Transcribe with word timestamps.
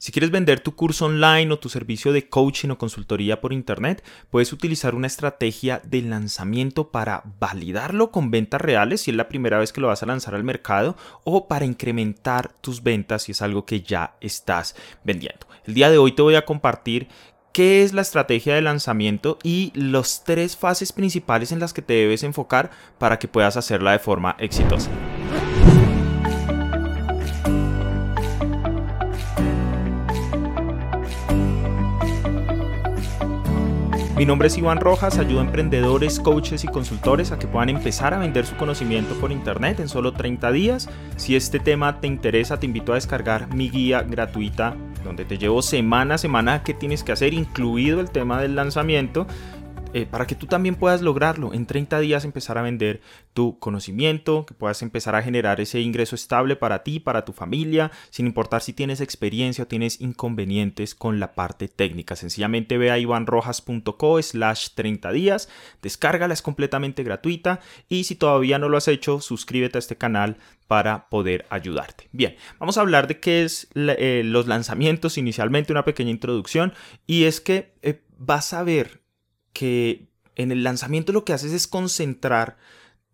Si 0.00 0.12
quieres 0.12 0.30
vender 0.30 0.60
tu 0.60 0.76
curso 0.76 1.06
online 1.06 1.52
o 1.52 1.58
tu 1.58 1.68
servicio 1.68 2.12
de 2.12 2.28
coaching 2.28 2.68
o 2.68 2.78
consultoría 2.78 3.40
por 3.40 3.52
internet, 3.52 4.04
puedes 4.30 4.52
utilizar 4.52 4.94
una 4.94 5.08
estrategia 5.08 5.82
de 5.84 6.02
lanzamiento 6.02 6.92
para 6.92 7.24
validarlo 7.40 8.12
con 8.12 8.30
ventas 8.30 8.60
reales 8.60 9.00
si 9.00 9.10
es 9.10 9.16
la 9.16 9.28
primera 9.28 9.58
vez 9.58 9.72
que 9.72 9.80
lo 9.80 9.88
vas 9.88 10.04
a 10.04 10.06
lanzar 10.06 10.36
al 10.36 10.44
mercado 10.44 10.96
o 11.24 11.48
para 11.48 11.64
incrementar 11.64 12.52
tus 12.60 12.84
ventas 12.84 13.24
si 13.24 13.32
es 13.32 13.42
algo 13.42 13.66
que 13.66 13.80
ya 13.80 14.14
estás 14.20 14.76
vendiendo. 15.02 15.48
El 15.64 15.74
día 15.74 15.90
de 15.90 15.98
hoy 15.98 16.12
te 16.12 16.22
voy 16.22 16.36
a 16.36 16.44
compartir 16.44 17.08
qué 17.52 17.82
es 17.82 17.92
la 17.92 18.02
estrategia 18.02 18.54
de 18.54 18.62
lanzamiento 18.62 19.36
y 19.42 19.72
las 19.74 20.22
tres 20.22 20.56
fases 20.56 20.92
principales 20.92 21.50
en 21.50 21.58
las 21.58 21.72
que 21.72 21.82
te 21.82 21.94
debes 21.94 22.22
enfocar 22.22 22.70
para 22.98 23.18
que 23.18 23.26
puedas 23.26 23.56
hacerla 23.56 23.90
de 23.90 23.98
forma 23.98 24.36
exitosa. 24.38 24.90
Mi 34.18 34.26
nombre 34.26 34.48
es 34.48 34.58
Iván 34.58 34.80
Rojas, 34.80 35.16
ayudo 35.16 35.38
a 35.38 35.44
emprendedores, 35.44 36.18
coaches 36.18 36.64
y 36.64 36.66
consultores 36.66 37.30
a 37.30 37.38
que 37.38 37.46
puedan 37.46 37.68
empezar 37.68 38.14
a 38.14 38.18
vender 38.18 38.46
su 38.46 38.56
conocimiento 38.56 39.14
por 39.14 39.30
internet 39.30 39.78
en 39.78 39.88
solo 39.88 40.12
30 40.12 40.50
días. 40.50 40.88
Si 41.14 41.36
este 41.36 41.60
tema 41.60 42.00
te 42.00 42.08
interesa, 42.08 42.58
te 42.58 42.66
invito 42.66 42.90
a 42.90 42.96
descargar 42.96 43.54
mi 43.54 43.70
guía 43.70 44.02
gratuita 44.02 44.74
donde 45.04 45.24
te 45.24 45.38
llevo 45.38 45.62
semana 45.62 46.16
a 46.16 46.18
semana 46.18 46.62
qué 46.64 46.74
tienes 46.74 47.04
que 47.04 47.12
hacer, 47.12 47.32
incluido 47.32 48.00
el 48.00 48.10
tema 48.10 48.40
del 48.40 48.56
lanzamiento 48.56 49.28
eh, 49.94 50.04
para 50.04 50.26
que 50.26 50.34
tú 50.34 50.46
también 50.46 50.74
puedas 50.74 51.00
lograrlo. 51.00 51.54
En 51.54 51.64
30 51.64 52.00
días 52.00 52.24
empezar 52.24 52.58
a 52.58 52.62
vender 52.62 53.00
tu 53.32 53.58
conocimiento, 53.58 54.44
que 54.44 54.52
puedas 54.52 54.82
empezar 54.82 55.14
a 55.14 55.22
generar 55.22 55.60
ese 55.60 55.80
ingreso 55.80 56.14
estable 56.14 56.56
para 56.56 56.82
ti, 56.82 57.00
para 57.00 57.24
tu 57.24 57.32
familia, 57.32 57.90
sin 58.10 58.26
importar 58.26 58.60
si 58.60 58.72
tienes 58.74 59.00
experiencia 59.00 59.64
o 59.64 59.66
tienes 59.66 60.00
inconvenientes 60.00 60.94
con 60.94 61.20
la 61.20 61.32
parte 61.32 61.68
técnica. 61.68 62.16
Sencillamente 62.16 62.76
ve 62.76 62.90
a 62.90 62.98
ivanrojas.co 62.98 64.22
slash 64.22 64.68
30 64.74 65.12
días, 65.12 65.48
descárgala, 65.80 66.34
es 66.34 66.42
completamente 66.42 67.02
gratuita 67.02 67.60
y 67.88 68.04
si 68.04 68.14
todavía 68.14 68.58
no 68.58 68.68
lo 68.68 68.76
has 68.76 68.88
hecho, 68.88 69.20
suscríbete 69.20 69.78
a 69.78 69.80
este 69.80 69.96
canal 69.96 70.36
para 70.66 71.08
poder 71.08 71.46
ayudarte. 71.48 72.08
Bien, 72.12 72.36
vamos 72.58 72.76
a 72.76 72.82
hablar 72.82 73.06
de 73.06 73.20
qué 73.20 73.42
es 73.42 73.68
eh, 73.74 74.22
los 74.24 74.46
lanzamientos 74.46 75.16
inicialmente, 75.16 75.72
una 75.72 75.86
pequeña 75.86 76.10
introducción 76.10 76.74
y 77.06 77.24
es 77.24 77.40
que 77.40 77.72
eh, 77.80 78.02
vas 78.18 78.52
a 78.52 78.62
ver 78.62 79.07
que 79.52 80.08
en 80.36 80.52
el 80.52 80.62
lanzamiento 80.62 81.12
lo 81.12 81.24
que 81.24 81.32
haces 81.32 81.52
es 81.52 81.66
concentrar 81.66 82.56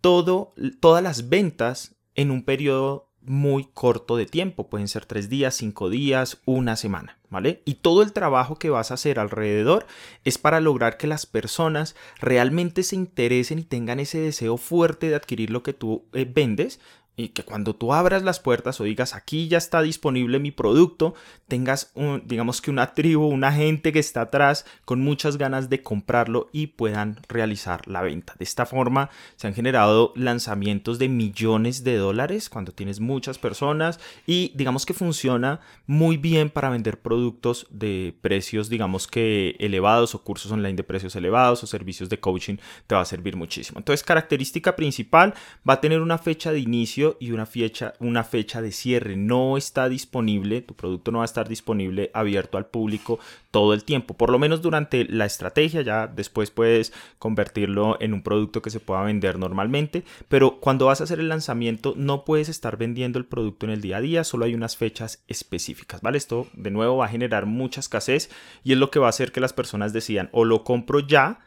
todo, 0.01 0.55
todas 0.81 1.03
las 1.03 1.29
ventas 1.29 1.97
en 2.15 2.31
un 2.31 2.45
periodo 2.45 3.11
muy 3.23 3.69
corto 3.73 4.17
de 4.17 4.27
tiempo, 4.27 4.69
pueden 4.69 4.89
ser 4.89 5.07
tres 5.07 5.29
días, 5.29 5.55
cinco 5.55 5.89
días, 5.89 6.43
una 6.45 6.77
semana, 6.77 7.19
¿vale? 7.31 7.63
Y 7.65 7.77
todo 7.77 8.03
el 8.03 8.13
trabajo 8.13 8.57
que 8.57 8.71
vas 8.71 8.91
a 8.91 8.95
hacer 8.95 9.19
alrededor 9.19 9.87
es 10.25 10.37
para 10.37 10.61
lograr 10.61 10.99
que 10.99 11.07
las 11.07 11.25
personas 11.25 11.97
realmente 12.21 12.83
se 12.83 12.97
interesen 12.97 13.59
y 13.59 13.65
tengan 13.65 14.01
ese 14.01 14.19
deseo 14.19 14.59
fuerte 14.59 15.09
de 15.09 15.15
adquirir 15.15 15.51
lo 15.51 15.63
que 15.63 15.73
tú 15.73 16.05
eh, 16.13 16.31
vendes 16.31 16.81
y 17.17 17.29
que 17.29 17.45
cuando 17.45 17.75
tú 17.75 17.93
abras 17.93 18.23
las 18.23 18.41
puertas 18.41 18.81
o 18.81 18.85
digas 18.85 19.15
aquí 19.15 19.49
ya 19.49 19.59
está 19.59 19.83
disponible 19.83 20.39
mi 20.39 20.51
producto, 20.51 21.15
tengas 21.47 21.93
un, 21.95 22.23
digamos 22.27 22.61
que 22.61 22.71
una 22.71 22.95
tribu, 22.95 23.27
una 23.27 23.53
gente 23.53 23.93
que 23.93 24.01
está 24.01 24.23
atrás 24.23 24.67
con 24.85 25.01
muchas 25.01 25.37
ganas 25.37 25.71
de 25.71 25.83
comprarlo 25.83 26.49
y 26.53 26.69
puedan 26.69 27.21
realizar 27.29 27.87
la 27.87 28.03
venta. 28.03 28.35
De 28.39 28.45
esta 28.45 28.67
forma 28.67 29.11
se 29.37 29.47
han 29.47 29.55
generado 29.55 30.13
lanzamientos 30.17 30.99
de 30.99 31.09
millones 31.09 31.85
de 31.85 31.97
dólares 31.97 32.49
cuando 32.49 32.73
tienes 32.73 32.99
muchas 32.99 33.39
personas 33.39 34.01
y 34.27 34.53
digamos 34.57 34.85
que 34.85 34.95
funciona 34.95 35.61
muy 35.87 36.17
bien 36.17 36.51
para 36.51 36.71
vender 36.71 37.01
productos 37.01 37.67
de 37.71 38.17
precios 38.21 38.69
digamos 38.69 39.07
que 39.07 39.57
elevados 39.61 40.15
o 40.15 40.23
cursos 40.25 40.51
online 40.51 40.75
de 40.75 40.85
precios 40.85 41.15
elevados 41.15 41.63
o 41.63 41.67
servicios 41.67 42.09
de 42.09 42.19
coaching 42.19 42.57
te 42.87 42.95
va 42.95 43.03
a 43.03 43.05
servir 43.05 43.37
muchísimo. 43.37 43.79
Entonces 43.79 44.05
característica 44.05 44.75
principal 44.75 45.35
va 45.69 45.75
a 45.75 45.81
tener 45.81 46.01
una 46.01 46.19
fecha 46.19 46.51
de 46.51 46.59
inicio 46.59 47.04
y 47.21 47.33
una 47.33 47.47
fecha, 47.47 47.95
una 48.01 48.25
fecha 48.25 48.63
de 48.63 48.73
cierre. 48.73 49.17
No 49.17 49.57
está 49.57 49.89
disponible, 49.89 50.63
tu 50.63 50.75
producto 50.75 51.11
no 51.11 51.19
va 51.19 51.25
a 51.25 51.27
estar 51.27 51.49
disponible 51.49 52.11
abierto 52.15 52.59
al 52.59 52.67
público 52.67 53.19
todo 53.51 53.73
el 53.73 53.85
tiempo, 53.85 54.15
por 54.15 54.31
lo 54.31 54.41
menos 54.41 54.63
durante 54.63 55.05
la 55.05 55.27
estrategia, 55.27 55.83
ya 55.83 56.09
después 56.09 56.51
puedes 56.51 56.93
convertirlo 57.21 57.97
en 58.01 58.13
un 58.13 58.23
producto 58.23 58.61
que 58.63 58.71
se 58.71 58.81
pueda 58.81 59.03
vender 59.03 59.39
normalmente, 59.39 60.03
pero 60.29 60.59
cuando 60.59 60.87
vas 60.87 61.01
a 61.01 61.05
hacer 61.05 61.21
el 61.21 61.29
lanzamiento 61.29 61.95
no 61.97 62.25
puedes 62.25 62.49
estar 62.49 62.77
vendiendo 62.77 63.19
el 63.19 63.27
producto 63.27 63.67
en 63.67 63.71
el 63.71 63.81
día 63.81 63.99
a 63.99 64.01
día, 64.01 64.25
solo 64.25 64.45
hay 64.45 64.55
unas 64.55 64.77
fechas 64.77 65.23
específicas, 65.29 66.01
¿vale? 66.01 66.19
Esto 66.19 66.49
de 66.55 66.73
nuevo 66.73 66.97
va 66.97 67.07
a 67.07 67.11
generar 67.11 67.47
mucha 67.47 67.79
escasez 67.79 68.29
y 68.65 68.73
es 68.73 68.79
lo 68.79 68.91
que 68.91 68.99
va 68.99 69.07
a 69.07 69.11
hacer 69.11 69.31
que 69.31 69.41
las 69.41 69.53
personas 69.53 69.93
decidan 69.93 70.31
o 70.33 70.45
lo 70.45 70.65
compro 70.65 70.99
ya 70.99 71.39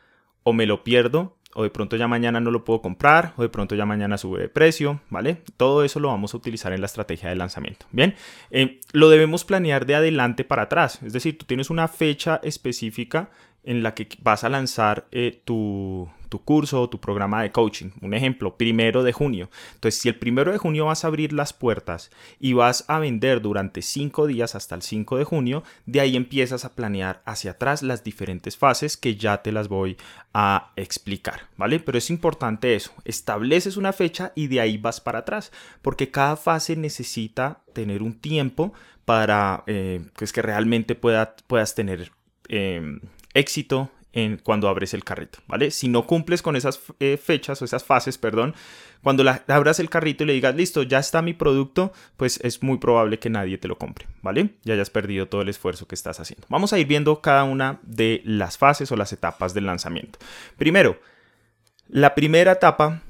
o 0.44 0.54
me 0.54 0.66
lo 0.66 0.86
pierdo 0.86 1.36
o 1.58 1.64
de 1.64 1.72
pronto 1.72 1.96
ya 1.96 2.08
mañana 2.08 2.40
no 2.40 2.52
lo 2.52 2.64
puedo 2.64 2.84
comprar, 2.84 3.34
o 3.36 3.42
de 3.42 3.50
pronto 3.50 3.74
ya 3.74 3.84
mañana 3.84 4.20
sube 4.20 4.42
de 4.42 4.48
precio, 4.48 5.02
¿vale? 5.10 5.42
Todo 5.58 5.84
eso 5.84 6.00
lo 6.00 6.10
vamos 6.10 6.36
a 6.36 6.38
utilizar 6.38 6.72
en 6.72 6.82
la 6.82 6.86
estrategia 6.86 7.30
de 7.30 7.36
lanzamiento. 7.36 7.88
Bien, 7.92 8.14
eh, 8.52 8.80
lo 8.92 9.10
debemos 9.10 9.44
planear 9.44 9.88
de 9.88 9.96
adelante 9.96 10.44
para 10.44 10.62
atrás, 10.64 11.00
es 11.02 11.14
decir, 11.14 11.36
tú 11.36 11.48
tienes 11.48 11.72
una 11.72 11.88
fecha 11.88 12.40
específica 12.44 13.32
en 13.64 13.82
la 13.82 13.96
que 13.96 14.08
vas 14.22 14.44
a 14.44 14.50
lanzar 14.50 15.08
eh, 15.12 15.42
tu, 15.46 16.08
tu 16.28 16.44
curso 16.44 16.82
o 16.82 16.90
tu 16.90 17.00
programa 17.00 17.42
de 17.42 17.52
coaching. 17.52 17.92
Un 18.02 18.14
ejemplo, 18.14 18.58
primero 18.58 19.04
de 19.04 19.14
junio. 19.14 19.50
Entonces, 19.76 20.02
si 20.02 20.10
el 20.10 20.16
primero 20.16 20.52
de 20.52 20.58
junio 20.58 20.86
vas 20.86 21.04
a 21.04 21.08
abrir 21.08 21.34
las 21.34 21.54
puertas 21.54 22.12
y 22.40 22.54
vas 22.54 22.86
a 22.88 23.00
vender 23.00 23.42
durante 23.42 23.82
cinco 23.82 24.28
días 24.28 24.56
hasta 24.56 24.76
el 24.76 24.82
5 24.82 25.18
de 25.18 25.24
junio, 25.24 25.64
de 25.86 26.00
ahí 26.00 26.16
empiezas 26.16 26.66
a 26.66 26.74
planear 26.76 27.22
hacia 27.26 27.52
atrás 27.52 27.84
las 27.84 28.04
diferentes 28.04 28.58
fases 28.58 28.98
que 28.98 29.16
ya 29.16 29.42
te 29.42 29.52
las 29.52 29.68
voy 29.68 29.98
a 30.34 30.72
explicar, 30.76 31.48
¿vale? 31.58 31.80
Pero 31.80 31.98
es 31.98 32.10
importante 32.10 32.76
eso, 32.76 32.94
estableces 33.06 33.78
una 33.78 33.94
fecha 33.94 34.34
y 34.36 34.48
de 34.48 34.62
ahí 34.62 34.78
vas 34.78 35.02
para 35.02 35.20
atrás, 35.20 35.52
porque 35.82 36.12
cada 36.12 36.36
fase 36.36 36.76
necesita 36.76 37.62
tener 37.74 38.04
un 38.04 38.20
tiempo 38.20 38.74
para 39.06 39.64
eh, 39.68 40.06
pues 40.18 40.34
que 40.34 40.42
realmente 40.42 40.96
pueda, 40.96 41.36
puedas 41.48 41.76
tener 41.76 42.12
eh, 42.50 43.00
éxito 43.34 43.90
en 44.14 44.38
cuando 44.38 44.68
abres 44.68 44.94
el 44.94 45.04
carrito, 45.04 45.40
¿vale? 45.48 45.72
Si 45.72 45.88
no 45.88 46.08
cumples 46.08 46.42
con 46.42 46.56
esas 46.56 46.80
eh, 47.00 47.18
fechas 47.18 47.62
o 47.62 47.66
esas 47.66 47.84
fases, 47.84 48.18
perdón, 48.18 48.56
cuando 49.04 49.24
abras 49.48 49.80
el 49.80 49.90
carrito 49.90 50.24
y 50.24 50.28
le 50.28 50.34
digas, 50.34 50.56
listo, 50.56 50.84
ya 50.84 51.00
está 51.00 51.22
mi 51.22 51.34
producto, 51.34 51.94
pues 52.16 52.40
es 52.44 52.64
muy 52.64 52.78
probable 52.78 53.20
que 53.20 53.30
nadie 53.30 53.58
te 53.58 53.68
lo 53.68 53.78
compre, 53.78 54.08
¿vale? 54.22 54.56
Ya 54.64 54.74
hayas 54.74 54.90
perdido 54.90 55.28
todo 55.28 55.42
el 55.42 55.50
esfuerzo 55.50 55.88
que 55.88 55.96
estás 55.96 56.20
haciendo. 56.20 56.48
Vamos 56.50 56.74
a 56.74 56.80
ir 56.80 56.88
viendo 56.88 57.22
cada 57.22 57.44
una 57.44 57.80
de 57.84 58.22
las 58.26 58.58
fases 58.58 58.92
o 58.92 58.96
las 58.96 59.14
etapas 59.14 59.54
del 59.54 59.66
lanzamiento. 59.66 60.20
Primero, 60.58 61.00
la 61.88 62.16
primera 62.16 62.54
etapa 62.54 63.04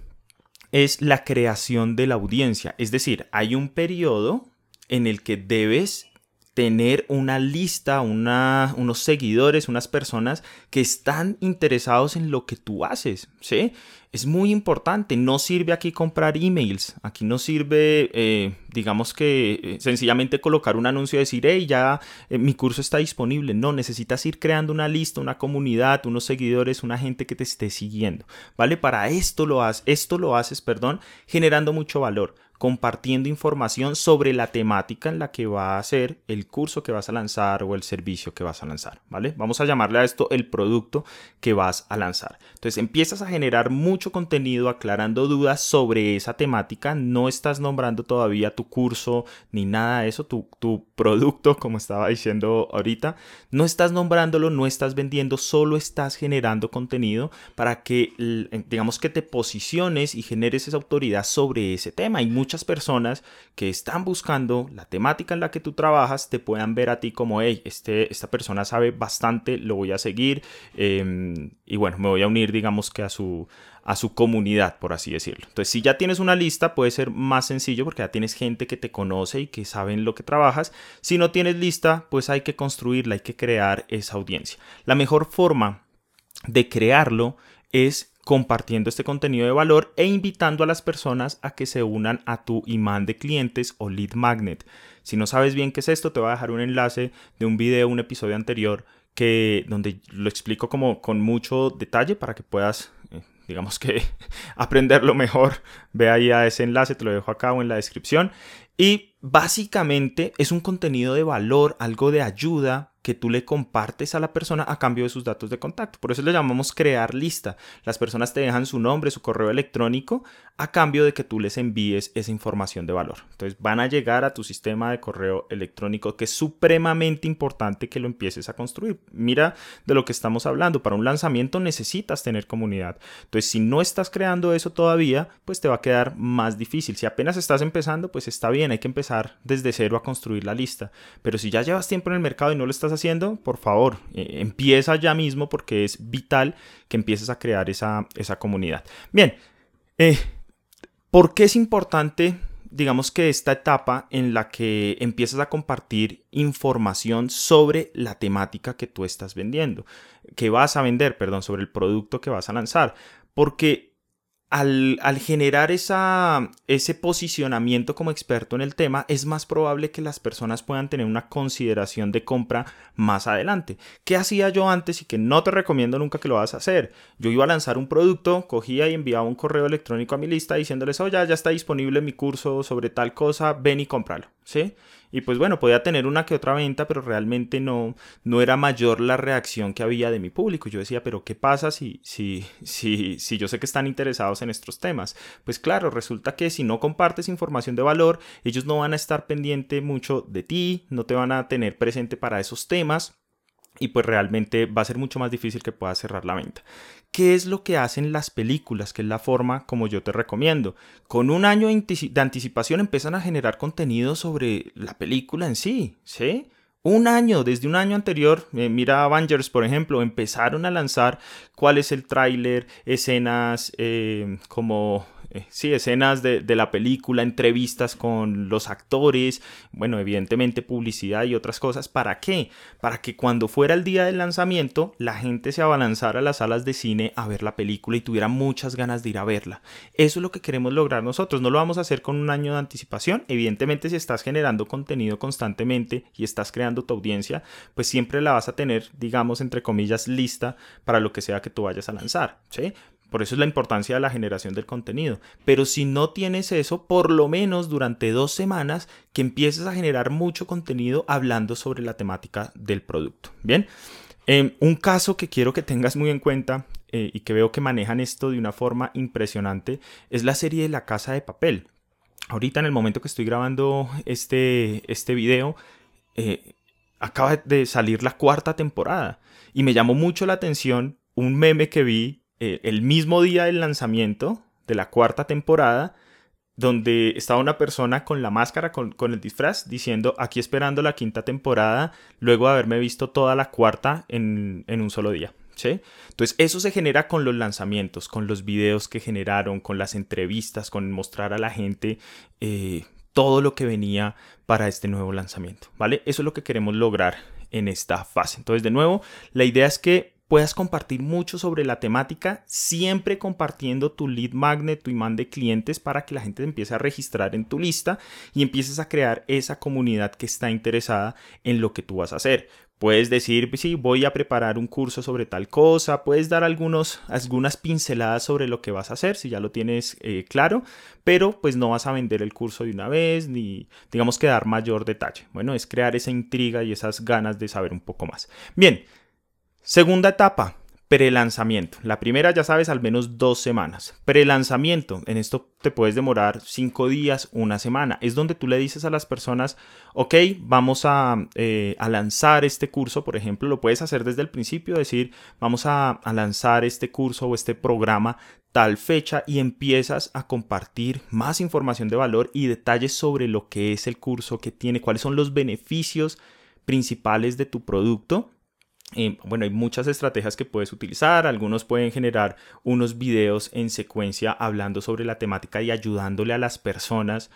es 0.71 1.01
la 1.01 1.23
creación 1.23 1.95
de 1.95 2.07
la 2.07 2.15
audiencia, 2.15 2.75
es 2.77 2.91
decir, 2.91 3.27
hay 3.31 3.55
un 3.55 3.69
periodo 3.69 4.45
en 4.89 5.07
el 5.07 5.23
que 5.23 5.37
debes 5.37 6.09
tener 6.57 7.05
una 7.07 7.37
lista, 7.37 8.01
unos 8.01 8.97
seguidores, 8.97 9.67
unas 9.67 9.87
personas 9.87 10.41
que 10.71 10.81
están 10.81 11.37
interesados 11.39 12.15
en 12.15 12.31
lo 12.31 12.47
que 12.47 12.55
tú 12.55 12.83
haces, 12.83 13.29
¿sí? 13.41 13.73
Es 14.11 14.25
muy 14.25 14.51
importante, 14.51 15.15
no 15.17 15.37
sirve 15.37 15.71
aquí 15.71 15.91
comprar 15.91 16.35
emails, 16.35 16.95
aquí 17.03 17.25
no 17.25 17.37
sirve, 17.37 18.09
eh, 18.11 18.55
digamos 18.73 19.13
que 19.13 19.59
eh, 19.61 19.77
sencillamente 19.79 20.41
colocar 20.41 20.77
un 20.77 20.87
anuncio 20.87 21.19
y 21.19 21.19
decir, 21.19 21.45
hey, 21.45 21.67
ya 21.67 21.99
eh, 22.31 22.39
mi 22.39 22.55
curso 22.55 22.81
está 22.81 22.97
disponible. 22.97 23.53
No, 23.53 23.71
necesitas 23.71 24.25
ir 24.25 24.39
creando 24.39 24.73
una 24.73 24.87
lista, 24.87 25.21
una 25.21 25.37
comunidad, 25.37 26.07
unos 26.07 26.23
seguidores, 26.23 26.81
una 26.81 26.97
gente 26.97 27.27
que 27.27 27.35
te 27.35 27.43
esté 27.43 27.69
siguiendo, 27.69 28.25
¿vale? 28.57 28.77
Para 28.77 29.09
esto 29.09 29.45
lo 29.45 29.61
haces, 29.61 29.83
esto 29.85 30.17
lo 30.17 30.35
haces, 30.35 30.61
perdón, 30.61 31.01
generando 31.27 31.71
mucho 31.71 31.99
valor 31.99 32.33
compartiendo 32.57 33.29
información 33.29 33.95
sobre 33.95 34.33
la 34.33 34.47
temática 34.47 35.09
en 35.09 35.19
la 35.19 35.31
que 35.31 35.45
va 35.45 35.77
a 35.77 35.83
ser 35.83 36.17
el 36.27 36.47
curso 36.47 36.83
que 36.83 36.91
vas 36.91 37.09
a 37.09 37.11
lanzar 37.11 37.63
o 37.63 37.75
el 37.75 37.83
servicio 37.83 38.33
que 38.33 38.43
vas 38.43 38.63
a 38.63 38.65
lanzar, 38.65 39.01
¿vale? 39.09 39.33
Vamos 39.37 39.61
a 39.61 39.65
llamarle 39.65 39.99
a 39.99 40.03
esto 40.03 40.27
el 40.31 40.47
producto 40.47 41.05
que 41.39 41.53
vas 41.53 41.85
a 41.89 41.97
lanzar. 41.97 42.39
Entonces 42.55 42.77
empiezas 42.77 43.21
a 43.21 43.27
generar 43.27 43.69
mucho 43.69 44.11
contenido 44.11 44.69
aclarando 44.69 45.27
dudas 45.27 45.61
sobre 45.61 46.15
esa 46.15 46.33
temática, 46.33 46.95
no 46.95 47.27
estás 47.27 47.59
nombrando 47.59 48.03
todavía 48.03 48.55
tu 48.55 48.67
curso 48.67 49.25
ni 49.51 49.65
nada 49.65 50.01
de 50.01 50.09
eso, 50.09 50.25
tu, 50.25 50.47
producto, 50.95 51.57
como 51.57 51.77
estaba 51.77 52.07
diciendo 52.07 52.69
ahorita, 52.71 53.15
no 53.51 53.65
estás 53.65 53.91
nombrándolo, 53.91 54.49
no 54.49 54.65
estás 54.65 54.95
vendiendo, 54.95 55.37
solo 55.37 55.77
estás 55.77 56.15
generando 56.15 56.71
contenido 56.71 57.31
para 57.55 57.83
que, 57.83 58.13
digamos 58.67 58.97
que 58.97 59.09
te 59.09 59.21
posiciones 59.21 60.15
y 60.15 60.23
generes 60.23 60.67
esa 60.67 60.77
autoridad 60.77 61.23
sobre 61.23 61.73
ese 61.73 61.91
tema. 61.91 62.19
Hay 62.19 62.25
muchas 62.47 62.63
personas 62.63 63.25
que 63.55 63.67
están 63.67 64.05
buscando 64.05 64.69
la 64.73 64.85
temática 64.85 65.33
en 65.33 65.41
la 65.41 65.51
que 65.51 65.59
tú 65.59 65.73
trabajas 65.73 66.29
te 66.29 66.39
puedan 66.39 66.75
ver 66.75 66.89
a 66.89 67.01
ti 67.01 67.11
como, 67.11 67.41
hey, 67.41 67.61
este, 67.65 68.09
esta 68.09 68.31
persona 68.31 68.63
sabe 68.63 68.91
bastante, 68.91 69.57
lo 69.57 69.75
voy 69.75 69.91
a 69.91 69.97
seguir 69.97 70.43
em, 70.77 71.51
y 71.65 71.75
bueno, 71.75 71.97
me 71.97 72.07
voy 72.07 72.21
a 72.21 72.27
unir, 72.27 72.53
digamos 72.53 72.89
que 72.89 73.03
a 73.03 73.09
su, 73.09 73.49
a 73.83 73.97
su 73.97 74.13
comunidad, 74.13 74.79
por 74.79 74.93
así 74.93 75.11
decirlo. 75.11 75.45
Entonces, 75.49 75.67
si 75.69 75.81
ya 75.81 75.97
tienes 75.97 76.19
una 76.19 76.37
lista, 76.37 76.73
puede 76.73 76.91
ser 76.91 77.09
más 77.09 77.47
sencillo 77.47 77.83
porque 77.83 78.03
ya 78.03 78.11
tienes 78.11 78.33
gente 78.33 78.65
que 78.65 78.77
te 78.77 78.91
conoce 78.91 79.41
y 79.41 79.47
que 79.47 79.65
saben 79.65 80.05
lo 80.05 80.15
que 80.15 80.23
trabajas. 80.23 80.71
Si 81.01 81.17
no 81.17 81.31
tienes 81.31 81.57
lista, 81.57 82.05
pues 82.09 82.29
hay 82.29 82.41
que 82.41 82.55
construirla, 82.55 83.15
hay 83.15 83.19
que 83.19 83.35
crear 83.35 83.83
esa 83.89 84.15
audiencia. 84.15 84.57
La 84.85 84.95
mejor 84.95 85.25
forma 85.25 85.83
de 86.47 86.69
crearlo 86.69 87.35
es 87.73 88.13
compartiendo 88.27 88.89
este 88.89 89.05
contenido 89.05 89.45
de 89.45 89.53
valor 89.53 89.93
e 89.95 90.03
invitando 90.03 90.61
a 90.61 90.67
las 90.67 90.81
personas 90.81 91.39
a 91.43 91.51
que 91.51 91.65
se 91.65 91.81
unan 91.81 92.19
a 92.25 92.43
tu 92.43 92.61
imán 92.65 93.05
de 93.05 93.15
clientes 93.15 93.75
o 93.77 93.89
lead 93.89 94.15
magnet. 94.15 94.67
Si 95.01 95.15
no 95.15 95.25
sabes 95.27 95.55
bien 95.55 95.71
qué 95.71 95.79
es 95.79 95.87
esto, 95.87 96.11
te 96.11 96.19
voy 96.19 96.27
a 96.27 96.31
dejar 96.31 96.51
un 96.51 96.59
enlace 96.59 97.13
de 97.39 97.45
un 97.45 97.55
video, 97.55 97.87
un 97.87 97.99
episodio 97.99 98.35
anterior 98.35 98.83
que 99.13 99.63
donde 99.69 100.01
lo 100.11 100.27
explico 100.27 100.67
como 100.67 100.99
con 100.99 101.21
mucho 101.21 101.69
detalle 101.69 102.17
para 102.17 102.35
que 102.35 102.43
puedas 102.43 102.91
eh, 103.11 103.21
digamos 103.47 103.79
que 103.79 104.01
aprenderlo 104.57 105.15
mejor, 105.15 105.61
ve 105.93 106.09
ahí 106.09 106.29
a 106.29 106.45
ese 106.45 106.63
enlace, 106.63 106.95
te 106.95 107.05
lo 107.05 107.13
dejo 107.13 107.31
acá 107.31 107.53
o 107.53 107.61
en 107.61 107.69
la 107.69 107.75
descripción. 107.75 108.33
Y 108.77 109.15
básicamente 109.21 110.33
es 110.37 110.51
un 110.51 110.59
contenido 110.59 111.13
de 111.13 111.23
valor, 111.23 111.77
algo 111.79 112.11
de 112.11 112.21
ayuda 112.21 112.91
que 113.07 113.13
tú 113.13 113.29
le 113.29 113.45
compartes 113.45 114.15
a 114.15 114.19
la 114.19 114.33
persona 114.33 114.65
a 114.67 114.79
cambio 114.79 115.05
de 115.05 115.09
sus 115.09 115.23
datos 115.23 115.49
de 115.49 115.59
contacto. 115.59 115.97
Por 116.01 116.11
eso 116.11 116.21
le 116.23 116.33
llamamos 116.33 116.73
crear 116.73 117.13
lista. 117.13 117.55
Las 117.85 117.97
personas 117.97 118.33
te 118.33 118.41
dejan 118.41 118.65
su 118.65 118.79
nombre, 118.79 119.11
su 119.11 119.21
correo 119.21 119.49
electrónico 119.49 120.25
a 120.57 120.71
cambio 120.71 121.05
de 121.05 121.13
que 121.13 121.23
tú 121.23 121.39
les 121.39 121.57
envíes 121.57 122.11
esa 122.15 122.31
información 122.31 122.85
de 122.85 122.91
valor. 122.91 123.19
Entonces 123.31 123.57
van 123.61 123.79
a 123.79 123.87
llegar 123.87 124.25
a 124.25 124.33
tu 124.33 124.43
sistema 124.43 124.91
de 124.91 124.99
correo 124.99 125.47
electrónico 125.49 126.17
que 126.17 126.25
es 126.25 126.31
supremamente 126.31 127.29
importante 127.29 127.87
que 127.87 128.01
lo 128.01 128.07
empieces 128.07 128.49
a 128.49 128.57
construir. 128.57 128.99
Mira 129.13 129.55
de 129.85 129.93
lo 129.93 130.03
que 130.03 130.11
estamos 130.11 130.45
hablando. 130.45 130.83
Para 130.83 130.97
un 130.97 131.05
lanzamiento 131.05 131.61
necesitas 131.61 132.23
tener 132.23 132.45
comunidad. 132.45 132.97
Entonces 133.23 133.49
si 133.49 133.61
no 133.61 133.79
estás 133.79 134.09
creando 134.09 134.53
eso 134.53 134.73
todavía, 134.73 135.29
pues 135.45 135.61
te 135.61 135.69
va 135.69 135.75
a 135.75 135.81
quedar 135.81 136.17
más 136.17 136.57
difícil. 136.57 136.97
Si 136.97 137.05
apenas 137.05 137.37
estás 137.37 137.61
empezando, 137.61 138.11
pues 138.11 138.27
está 138.27 138.49
bien, 138.49 138.71
hay 138.71 138.79
que 138.79 138.89
empezar 138.89 139.37
desde 139.45 139.71
cero 139.71 139.95
a 139.95 140.03
construir 140.03 140.43
la 140.43 140.53
lista. 140.53 140.91
Pero 141.21 141.37
si 141.37 141.51
ya 141.51 141.61
llevas 141.61 141.87
tiempo 141.87 142.09
en 142.09 142.15
el 142.15 142.21
mercado 142.21 142.51
y 142.51 142.57
no 142.57 142.65
lo 142.65 142.71
estás 142.71 142.96
haciendo, 142.97 143.37
por 143.37 143.57
favor, 143.57 143.97
eh, 144.13 144.39
empieza 144.41 144.95
ya 144.95 145.13
mismo 145.13 145.49
porque 145.49 145.83
es 145.83 146.09
vital 146.09 146.55
que 146.87 146.97
empieces 146.97 147.29
a 147.29 147.39
crear 147.39 147.69
esa, 147.69 148.07
esa 148.15 148.37
comunidad. 148.37 148.83
Bien, 149.11 149.35
eh, 149.97 150.17
¿por 151.09 151.33
qué 151.33 151.45
es 151.45 151.55
importante, 151.55 152.35
digamos 152.69 153.11
que 153.11 153.29
esta 153.29 153.53
etapa 153.53 154.07
en 154.11 154.33
la 154.33 154.49
que 154.49 154.97
empiezas 154.99 155.39
a 155.39 155.49
compartir 155.49 156.25
información 156.31 157.29
sobre 157.29 157.91
la 157.93 158.15
temática 158.15 158.75
que 158.75 158.87
tú 158.87 159.05
estás 159.05 159.35
vendiendo, 159.35 159.85
que 160.35 160.49
vas 160.49 160.75
a 160.77 160.81
vender, 160.81 161.17
perdón, 161.17 161.43
sobre 161.43 161.61
el 161.61 161.69
producto 161.69 162.21
que 162.21 162.29
vas 162.29 162.49
a 162.49 162.53
lanzar? 162.53 162.95
Porque 163.33 163.96
al, 164.49 165.19
generar 165.19 165.71
esa, 165.71 166.51
ese 166.67 166.95
posicionamiento 166.95 167.95
como 167.95 168.11
experto 168.11 168.55
en 168.55 168.61
el 168.61 168.75
tema, 168.75 169.05
es 169.09 169.25
más 169.25 169.45
probable 169.45 169.91
que 169.91 170.01
las 170.01 170.19
personas 170.19 170.63
puedan 170.63 170.89
tener 170.89 171.05
una 171.05 171.27
consideración 171.27 172.11
de 172.11 172.23
compra 172.23 172.65
más 172.95 173.27
adelante. 173.27 173.77
¿Qué 174.05 174.15
hacía 174.15 174.49
yo 174.49 174.69
antes 174.69 175.01
y 175.01 175.05
que 175.05 175.17
no 175.17 175.43
te 175.43 175.51
recomiendo 175.51 175.99
nunca 175.99 176.19
que 176.19 176.29
lo 176.29 176.35
vas 176.35 176.53
a 176.53 176.57
hacer? 176.57 176.93
Yo 177.17 177.29
iba 177.29 177.43
a 177.43 177.47
lanzar 177.47 177.77
un 177.77 177.87
producto, 177.87 178.47
cogía 178.47 178.87
y 178.87 178.93
enviaba 178.93 179.27
un 179.27 179.35
correo 179.35 179.65
electrónico 179.65 180.15
a 180.15 180.17
mi 180.17 180.27
lista 180.27 180.55
diciéndoles, 180.55 181.01
oye, 181.01 181.11
ya 181.27 181.33
está 181.33 181.49
disponible 181.49 181.99
mi 182.01 182.13
curso 182.13 182.63
sobre 182.63 182.89
tal 182.89 183.13
cosa, 183.13 183.53
ven 183.53 183.81
y 183.81 183.85
cómpralo, 183.85 184.27
¿sí? 184.43 184.75
Y 185.11 185.21
pues 185.21 185.37
bueno, 185.37 185.59
podía 185.59 185.83
tener 185.83 186.05
una 186.05 186.25
que 186.25 186.35
otra 186.35 186.53
venta, 186.53 186.87
pero 186.87 187.01
realmente 187.01 187.59
no, 187.59 187.95
no 188.23 188.41
era 188.41 188.57
mayor 188.57 188.99
la 188.99 189.17
reacción 189.17 189.73
que 189.73 189.83
había 189.83 190.11
de 190.11 190.19
mi 190.19 190.29
público. 190.29 190.69
Yo 190.69 190.79
decía, 190.79 191.03
pero 191.03 191.23
¿qué 191.23 191.35
pasa 191.35 191.71
si, 191.71 192.01
si, 192.03 192.45
si, 192.63 193.19
si 193.19 193.37
yo 193.37 193.47
sé 193.47 193.59
que 193.59 193.65
están 193.65 193.87
interesados 193.87 194.41
en 194.41 194.49
estos 194.49 194.79
temas? 194.79 195.15
Pues 195.43 195.59
claro, 195.59 195.89
resulta 195.89 196.35
que 196.35 196.49
si 196.49 196.63
no 196.63 196.79
compartes 196.79 197.29
información 197.29 197.75
de 197.75 197.83
valor, 197.83 198.19
ellos 198.43 198.65
no 198.65 198.79
van 198.79 198.93
a 198.93 198.97
estar 198.97 199.27
pendiente 199.27 199.81
mucho 199.81 200.25
de 200.27 200.43
ti, 200.43 200.85
no 200.89 201.05
te 201.05 201.15
van 201.15 201.31
a 201.31 201.47
tener 201.47 201.77
presente 201.77 202.17
para 202.17 202.39
esos 202.39 202.67
temas 202.67 203.16
y 203.79 203.89
pues 203.89 204.05
realmente 204.05 204.65
va 204.65 204.81
a 204.81 204.85
ser 204.85 204.97
mucho 204.97 205.19
más 205.19 205.31
difícil 205.31 205.63
que 205.63 205.71
puedas 205.71 205.99
cerrar 205.99 206.25
la 206.25 206.35
venta. 206.35 206.63
¿Qué 207.11 207.33
es 207.33 207.45
lo 207.45 207.63
que 207.63 207.77
hacen 207.77 208.11
las 208.11 208.29
películas? 208.29 208.93
Que 208.93 209.01
es 209.01 209.07
la 209.07 209.19
forma 209.19 209.65
como 209.65 209.87
yo 209.87 210.03
te 210.03 210.11
recomiendo. 210.11 210.75
Con 211.07 211.29
un 211.29 211.45
año 211.45 211.67
de 211.67 212.21
anticipación 212.21 212.79
empiezan 212.79 213.15
a 213.15 213.21
generar 213.21 213.57
contenido 213.57 214.15
sobre 214.15 214.71
la 214.75 214.97
película 214.97 215.47
en 215.47 215.55
sí, 215.55 215.95
¿sí? 216.03 216.49
Un 216.83 217.07
año, 217.07 217.43
desde 217.43 217.67
un 217.67 217.75
año 217.75 217.95
anterior, 217.95 218.47
eh, 218.53 218.69
mira 218.69 219.03
Avengers, 219.03 219.49
por 219.49 219.65
ejemplo, 219.65 220.01
empezaron 220.01 220.65
a 220.65 220.71
lanzar 220.71 221.19
cuál 221.53 221.77
es 221.77 221.91
el 221.91 222.05
tráiler, 222.07 222.67
escenas 222.85 223.73
eh, 223.77 224.37
como 224.47 225.05
eh, 225.29 225.45
sí, 225.49 225.73
escenas 225.73 226.21
de, 226.23 226.43
la 226.55 226.71
película, 226.71 227.21
entrevistas 227.21 227.95
con 227.95 228.49
los 228.49 228.69
actores, 228.69 229.41
bueno, 229.71 229.99
evidentemente 229.99 230.61
publicidad 230.61 231.23
y 231.25 231.35
otras 231.35 231.59
cosas. 231.59 231.89
¿Para 231.89 232.19
qué? 232.19 232.49
Para 232.79 233.01
que 233.01 233.15
cuando 233.15 233.47
fuera 233.47 233.73
el 233.73 233.83
día 233.83 234.05
del 234.05 234.17
lanzamiento, 234.17 234.93
la 234.97 235.15
gente 235.15 235.51
se 235.51 235.61
abalanzara 235.61 236.19
a 236.19 236.21
las 236.21 236.37
salas 236.37 236.65
de 236.65 236.73
cine 236.73 237.13
a 237.15 237.27
ver 237.27 237.43
la 237.43 237.55
película 237.55 237.97
y 237.97 238.01
tuviera 238.01 238.27
muchas 238.27 238.75
ganas 238.75 239.03
de 239.03 239.09
ir 239.09 239.17
a 239.17 239.25
verla. 239.25 239.61
Eso 239.93 240.19
es 240.19 240.21
lo 240.21 240.31
que 240.31 240.41
queremos 240.41 240.73
lograr 240.73 241.03
nosotros. 241.03 241.41
No 241.41 241.49
lo 241.49 241.57
vamos 241.57 241.77
a 241.77 241.81
hacer 241.81 242.01
con 242.01 242.15
un 242.15 242.29
año 242.29 242.53
de 242.53 242.59
anticipación. 242.59 243.25
Evidentemente, 243.27 243.89
si 243.89 243.95
estás 243.95 244.23
generando 244.23 244.67
contenido 244.67 245.19
constantemente 245.19 246.05
y 246.15 246.23
estás 246.23 246.51
creando 246.51 246.85
tu 246.85 246.93
audiencia, 246.93 247.43
pues 247.75 247.87
siempre 247.87 248.21
la 248.21 248.31
vas 248.31 248.47
a 248.47 248.55
tener, 248.55 248.89
digamos, 248.97 249.41
entre 249.41 249.61
comillas, 249.61 250.07
lista 250.07 250.55
para 250.85 250.99
lo 250.99 251.11
que 251.11 251.21
sea 251.21 251.41
que 251.41 251.49
tú 251.49 251.63
vayas 251.63 251.89
a 251.89 251.93
lanzar. 251.93 252.39
¿sí? 252.49 252.73
Por 253.09 253.21
eso 253.21 253.35
es 253.35 253.39
la 253.39 253.45
importancia 253.45 253.95
de 253.95 254.01
la 254.01 254.09
generación 254.09 254.53
del 254.53 254.65
contenido. 254.65 255.19
Pero 255.45 255.65
si 255.65 255.85
no 255.85 256.09
tienes 256.09 256.51
eso, 256.51 256.87
por 256.87 257.09
lo 257.11 257.27
menos 257.27 257.69
durante 257.69 258.11
dos 258.11 258.33
semanas 258.33 258.89
que 259.13 259.21
empieces 259.21 259.65
a 259.65 259.73
generar 259.73 260.09
mucho 260.09 260.45
contenido 260.45 261.05
hablando 261.07 261.55
sobre 261.55 261.83
la 261.83 261.95
temática 261.95 262.51
del 262.55 262.81
producto. 262.81 263.31
Bien, 263.43 263.67
em, 264.25 264.53
un 264.59 264.75
caso 264.75 265.15
que 265.15 265.29
quiero 265.29 265.53
que 265.53 265.61
tengas 265.63 265.95
muy 265.95 266.09
en 266.09 266.19
cuenta 266.19 266.65
eh, 266.91 267.11
y 267.13 267.21
que 267.21 267.33
veo 267.33 267.51
que 267.51 267.61
manejan 267.61 267.99
esto 267.99 268.31
de 268.31 268.39
una 268.39 268.51
forma 268.51 268.91
impresionante 268.93 269.79
es 270.09 270.23
la 270.23 270.35
serie 270.35 270.63
de 270.63 270.69
La 270.69 270.85
Casa 270.85 271.13
de 271.13 271.21
Papel. 271.21 271.67
Ahorita 272.29 272.59
en 272.59 272.65
el 272.65 272.71
momento 272.71 273.01
que 273.01 273.07
estoy 273.07 273.25
grabando 273.25 273.89
este, 274.05 274.83
este 274.91 275.15
video, 275.15 275.55
eh, 276.15 276.55
acaba 276.99 277.37
de 277.37 277.65
salir 277.65 278.03
la 278.03 278.17
cuarta 278.17 278.55
temporada 278.55 279.19
y 279.53 279.63
me 279.63 279.73
llamó 279.73 279.93
mucho 279.93 280.25
la 280.25 280.33
atención 280.33 280.97
un 281.15 281.35
meme 281.35 281.69
que 281.69 281.83
vi 281.83 282.23
eh, 282.39 282.59
el 282.63 282.81
mismo 282.81 283.21
día 283.21 283.45
del 283.45 283.59
lanzamiento 283.59 284.41
de 284.67 284.75
la 284.75 284.89
cuarta 284.89 285.25
temporada, 285.25 285.95
donde 286.55 287.13
estaba 287.15 287.39
una 287.39 287.57
persona 287.57 288.03
con 288.03 288.21
la 288.21 288.31
máscara, 288.31 288.71
con, 288.71 288.95
el 288.99 289.21
disfraz, 289.21 289.69
diciendo 289.69 290.15
aquí 290.17 290.39
esperando 290.39 290.81
la 290.81 290.93
quinta 290.93 291.23
temporada, 291.23 291.93
luego 292.19 292.47
de 292.47 292.53
haberme 292.53 292.79
visto 292.79 293.09
toda 293.09 293.35
la 293.35 293.51
cuarta 293.51 294.05
en, 294.07 294.65
un 294.67 294.89
solo 294.89 295.11
día. 295.11 295.33
¿Sí? 295.55 295.81
Entonces 296.09 296.35
eso 296.37 296.59
se 296.59 296.69
genera 296.69 297.07
con 297.07 297.25
los 297.25 297.33
lanzamientos, 297.33 298.07
con 298.07 298.27
los 298.27 298.45
videos 298.45 298.87
que 298.87 298.99
generaron, 298.99 299.59
con 299.59 299.79
las 299.79 299.95
entrevistas, 299.95 300.69
con 300.69 300.91
mostrar 300.91 301.33
a 301.33 301.39
la 301.39 301.49
gente 301.49 301.97
eh, 302.41 302.85
todo 303.11 303.41
lo 303.41 303.55
que 303.55 303.65
venía 303.65 304.15
para 304.45 304.67
este 304.67 304.87
nuevo 304.87 305.11
lanzamiento, 305.13 305.69
¿vale? 305.79 306.03
Eso 306.05 306.21
es 306.21 306.25
lo 306.25 306.33
que 306.35 306.43
queremos 306.43 306.75
lograr 306.75 307.15
en 307.49 307.67
esta 307.67 308.05
fase. 308.05 308.37
Entonces, 308.37 308.61
de 308.61 308.69
nuevo, 308.69 309.01
la 309.33 309.45
idea 309.45 309.65
es 309.65 309.79
que 309.79 310.16
puedas 310.27 310.53
compartir 310.53 311.01
mucho 311.01 311.37
sobre 311.37 311.63
la 311.63 311.79
temática, 311.79 312.43
siempre 312.45 313.17
compartiendo 313.17 313.91
tu 313.91 314.07
lead 314.07 314.33
magnet, 314.33 314.83
tu 314.83 314.91
imán 314.91 315.15
de 315.15 315.29
clientes 315.29 315.79
para 315.79 316.05
que 316.05 316.15
la 316.15 316.21
gente 316.21 316.43
empiece 316.43 316.73
a 316.73 316.79
registrar 316.79 317.33
en 317.35 317.45
tu 317.45 317.59
lista 317.59 317.97
y 318.33 318.41
empieces 318.41 318.79
a 318.79 318.89
crear 318.89 319.23
esa 319.27 319.59
comunidad 319.59 320.11
que 320.11 320.25
está 320.25 320.51
interesada 320.51 321.15
en 321.43 321.61
lo 321.61 321.73
que 321.73 321.81
tú 321.81 321.97
vas 321.97 322.13
a 322.13 322.17
hacer. 322.17 322.49
Puedes 322.77 323.09
decir, 323.09 323.49
sí, 323.55 323.73
voy 323.73 324.05
a 324.05 324.13
preparar 324.13 324.59
un 324.59 324.67
curso 324.67 325.01
sobre 325.01 325.25
tal 325.25 325.47
cosa, 325.47 326.03
puedes 326.03 326.29
dar 326.29 326.43
algunos, 326.43 327.01
algunas 327.07 327.57
pinceladas 327.57 328.21
sobre 328.21 328.47
lo 328.47 328.61
que 328.61 328.69
vas 328.69 328.91
a 328.91 328.93
hacer, 328.93 329.15
si 329.15 329.29
ya 329.29 329.39
lo 329.39 329.49
tienes 329.49 329.97
eh, 330.01 330.25
claro, 330.29 330.61
pero 331.03 331.41
pues 331.41 331.55
no 331.55 331.69
vas 331.69 331.87
a 331.87 331.91
vender 331.91 332.21
el 332.21 332.35
curso 332.35 332.65
de 332.65 332.71
una 332.71 332.87
vez, 332.87 333.29
ni 333.29 333.67
digamos 333.91 334.19
que 334.19 334.27
dar 334.27 334.45
mayor 334.45 334.85
detalle. 334.85 335.25
Bueno, 335.33 335.55
es 335.55 335.65
crear 335.65 335.95
esa 335.95 336.11
intriga 336.11 336.63
y 336.63 336.71
esas 336.71 337.03
ganas 337.03 337.39
de 337.39 337.47
saber 337.47 337.73
un 337.73 337.79
poco 337.79 338.05
más. 338.05 338.29
Bien, 338.55 338.83
Segunda 339.69 340.07
etapa, 340.07 340.55
Prelanzamiento. 340.87 341.77
La 341.83 341.99
primera, 341.99 342.33
ya 342.33 342.45
sabes, 342.45 342.69
al 342.69 342.79
menos 342.79 343.17
dos 343.17 343.41
semanas. 343.41 343.99
Prelanzamiento. 344.05 345.01
En 345.07 345.17
esto 345.17 345.51
te 345.61 345.71
puedes 345.71 345.93
demorar 345.93 346.39
cinco 346.39 346.87
días, 346.87 347.27
una 347.33 347.59
semana. 347.59 347.97
Es 347.99 348.15
donde 348.15 348.33
tú 348.33 348.47
le 348.47 348.59
dices 348.59 348.85
a 348.85 348.89
las 348.89 349.05
personas, 349.05 349.57
ok, 349.93 350.15
vamos 350.39 350.85
a, 350.85 351.17
eh, 351.35 351.75
lanzar 351.85 352.45
este 352.45 352.71
curso, 352.71 353.03
por 353.03 353.17
ejemplo, 353.17 353.49
lo 353.49 353.59
puedes 353.59 353.81
hacer 353.81 354.05
desde 354.05 354.21
el 354.21 354.29
principio, 354.29 354.77
decir, 354.77 355.11
vamos 355.37 355.65
a, 355.65 355.89
a 355.89 356.13
lanzar 356.13 356.63
este 356.63 356.89
curso 356.89 357.27
o 357.27 357.35
este 357.35 357.53
programa 357.53 358.17
tal 358.53 358.77
fecha 358.77 359.25
y 359.27 359.39
empiezas 359.39 360.11
a 360.13 360.27
compartir 360.27 361.01
más 361.09 361.41
información 361.41 361.89
de 361.89 361.97
valor 361.97 362.31
y 362.33 362.47
detalles 362.47 362.93
sobre 362.93 363.27
lo 363.27 363.49
que 363.49 363.73
es 363.73 363.87
el 363.87 363.97
curso 363.97 364.37
que 364.37 364.53
tiene, 364.53 364.79
cuáles 364.79 365.01
son 365.01 365.17
los 365.17 365.33
beneficios 365.33 366.17
principales 366.63 367.35
de 367.35 367.45
tu 367.45 367.65
producto 367.65 368.31
bueno, 369.23 369.43
hay 369.43 369.49
muchas 369.49 369.87
estrategias 369.87 370.35
que 370.35 370.45
puedes 370.45 370.71
utilizar. 370.73 371.27
Algunos 371.27 371.65
pueden 371.65 371.91
generar 371.91 372.37
unos 372.63 372.97
videos 372.97 373.49
en 373.53 373.69
secuencia 373.69 374.31
hablando 374.31 374.81
sobre 374.81 375.05
la 375.05 375.19
temática 375.19 375.61
y 375.61 375.71
ayudándole 375.71 376.33
a 376.33 376.37
las 376.37 376.57
personas 376.57 377.29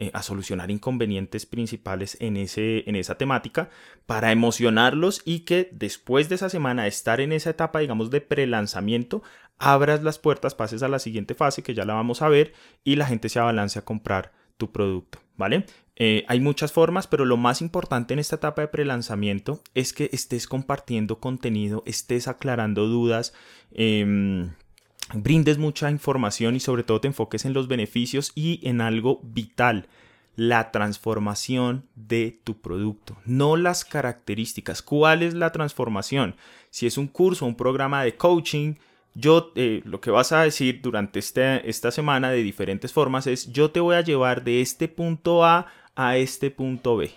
eh, 0.00 0.12
a 0.14 0.22
solucionar 0.22 0.70
inconvenientes 0.70 1.44
principales 1.44 2.16
en, 2.20 2.36
ese, 2.36 2.88
en 2.88 2.94
esa 2.94 3.16
temática 3.16 3.68
para 4.06 4.30
emocionarlos 4.30 5.22
y 5.24 5.40
que 5.40 5.70
después 5.72 6.28
de 6.28 6.36
esa 6.36 6.48
semana 6.48 6.86
estar 6.86 7.20
en 7.20 7.32
esa 7.32 7.50
etapa, 7.50 7.80
digamos, 7.80 8.10
de 8.10 8.20
prelanzamiento, 8.20 9.24
abras 9.58 10.04
las 10.04 10.20
puertas, 10.20 10.54
pases 10.54 10.84
a 10.84 10.88
la 10.88 11.00
siguiente 11.00 11.34
fase 11.34 11.64
que 11.64 11.74
ya 11.74 11.84
la 11.84 11.94
vamos 11.94 12.22
a 12.22 12.28
ver 12.28 12.52
y 12.84 12.94
la 12.94 13.06
gente 13.06 13.28
se 13.28 13.40
abalance 13.40 13.76
a 13.80 13.84
comprar 13.84 14.30
tu 14.56 14.70
producto, 14.70 15.18
¿vale? 15.36 15.66
Eh, 16.00 16.24
hay 16.28 16.38
muchas 16.38 16.70
formas, 16.70 17.08
pero 17.08 17.24
lo 17.24 17.36
más 17.36 17.60
importante 17.60 18.14
en 18.14 18.20
esta 18.20 18.36
etapa 18.36 18.62
de 18.62 18.68
prelanzamiento 18.68 19.60
es 19.74 19.92
que 19.92 20.08
estés 20.12 20.46
compartiendo 20.46 21.18
contenido, 21.18 21.82
estés 21.86 22.28
aclarando 22.28 22.86
dudas, 22.86 23.34
em, 23.72 24.52
brindes 25.12 25.58
mucha 25.58 25.90
información 25.90 26.54
y 26.54 26.60
sobre 26.60 26.84
todo 26.84 27.00
te 27.00 27.08
enfoques 27.08 27.44
en 27.44 27.52
los 27.52 27.66
beneficios 27.66 28.30
y 28.36 28.60
en 28.62 28.80
algo 28.80 29.20
vital, 29.24 29.88
la 30.36 30.70
transformación 30.70 31.84
de 31.96 32.38
tu 32.44 32.60
producto, 32.60 33.16
no 33.24 33.56
las 33.56 33.84
características. 33.84 34.82
¿Cuál 34.82 35.24
es 35.24 35.34
la 35.34 35.50
transformación? 35.50 36.36
Si 36.70 36.86
es 36.86 36.96
un 36.96 37.08
curso, 37.08 37.44
un 37.44 37.56
programa 37.56 38.04
de 38.04 38.14
coaching, 38.14 38.74
yo 39.14 39.50
eh, 39.56 39.82
lo 39.84 40.00
que 40.00 40.12
vas 40.12 40.30
a 40.30 40.42
decir 40.42 40.80
durante 40.80 41.18
este, 41.18 41.68
esta 41.68 41.90
semana 41.90 42.30
de 42.30 42.44
diferentes 42.44 42.92
formas 42.92 43.26
es 43.26 43.52
yo 43.52 43.72
te 43.72 43.80
voy 43.80 43.96
a 43.96 44.00
llevar 44.02 44.44
de 44.44 44.60
este 44.60 44.86
punto 44.86 45.44
A 45.44 45.66
a 45.98 46.16
este 46.16 46.52
punto 46.52 46.96
B. 46.96 47.10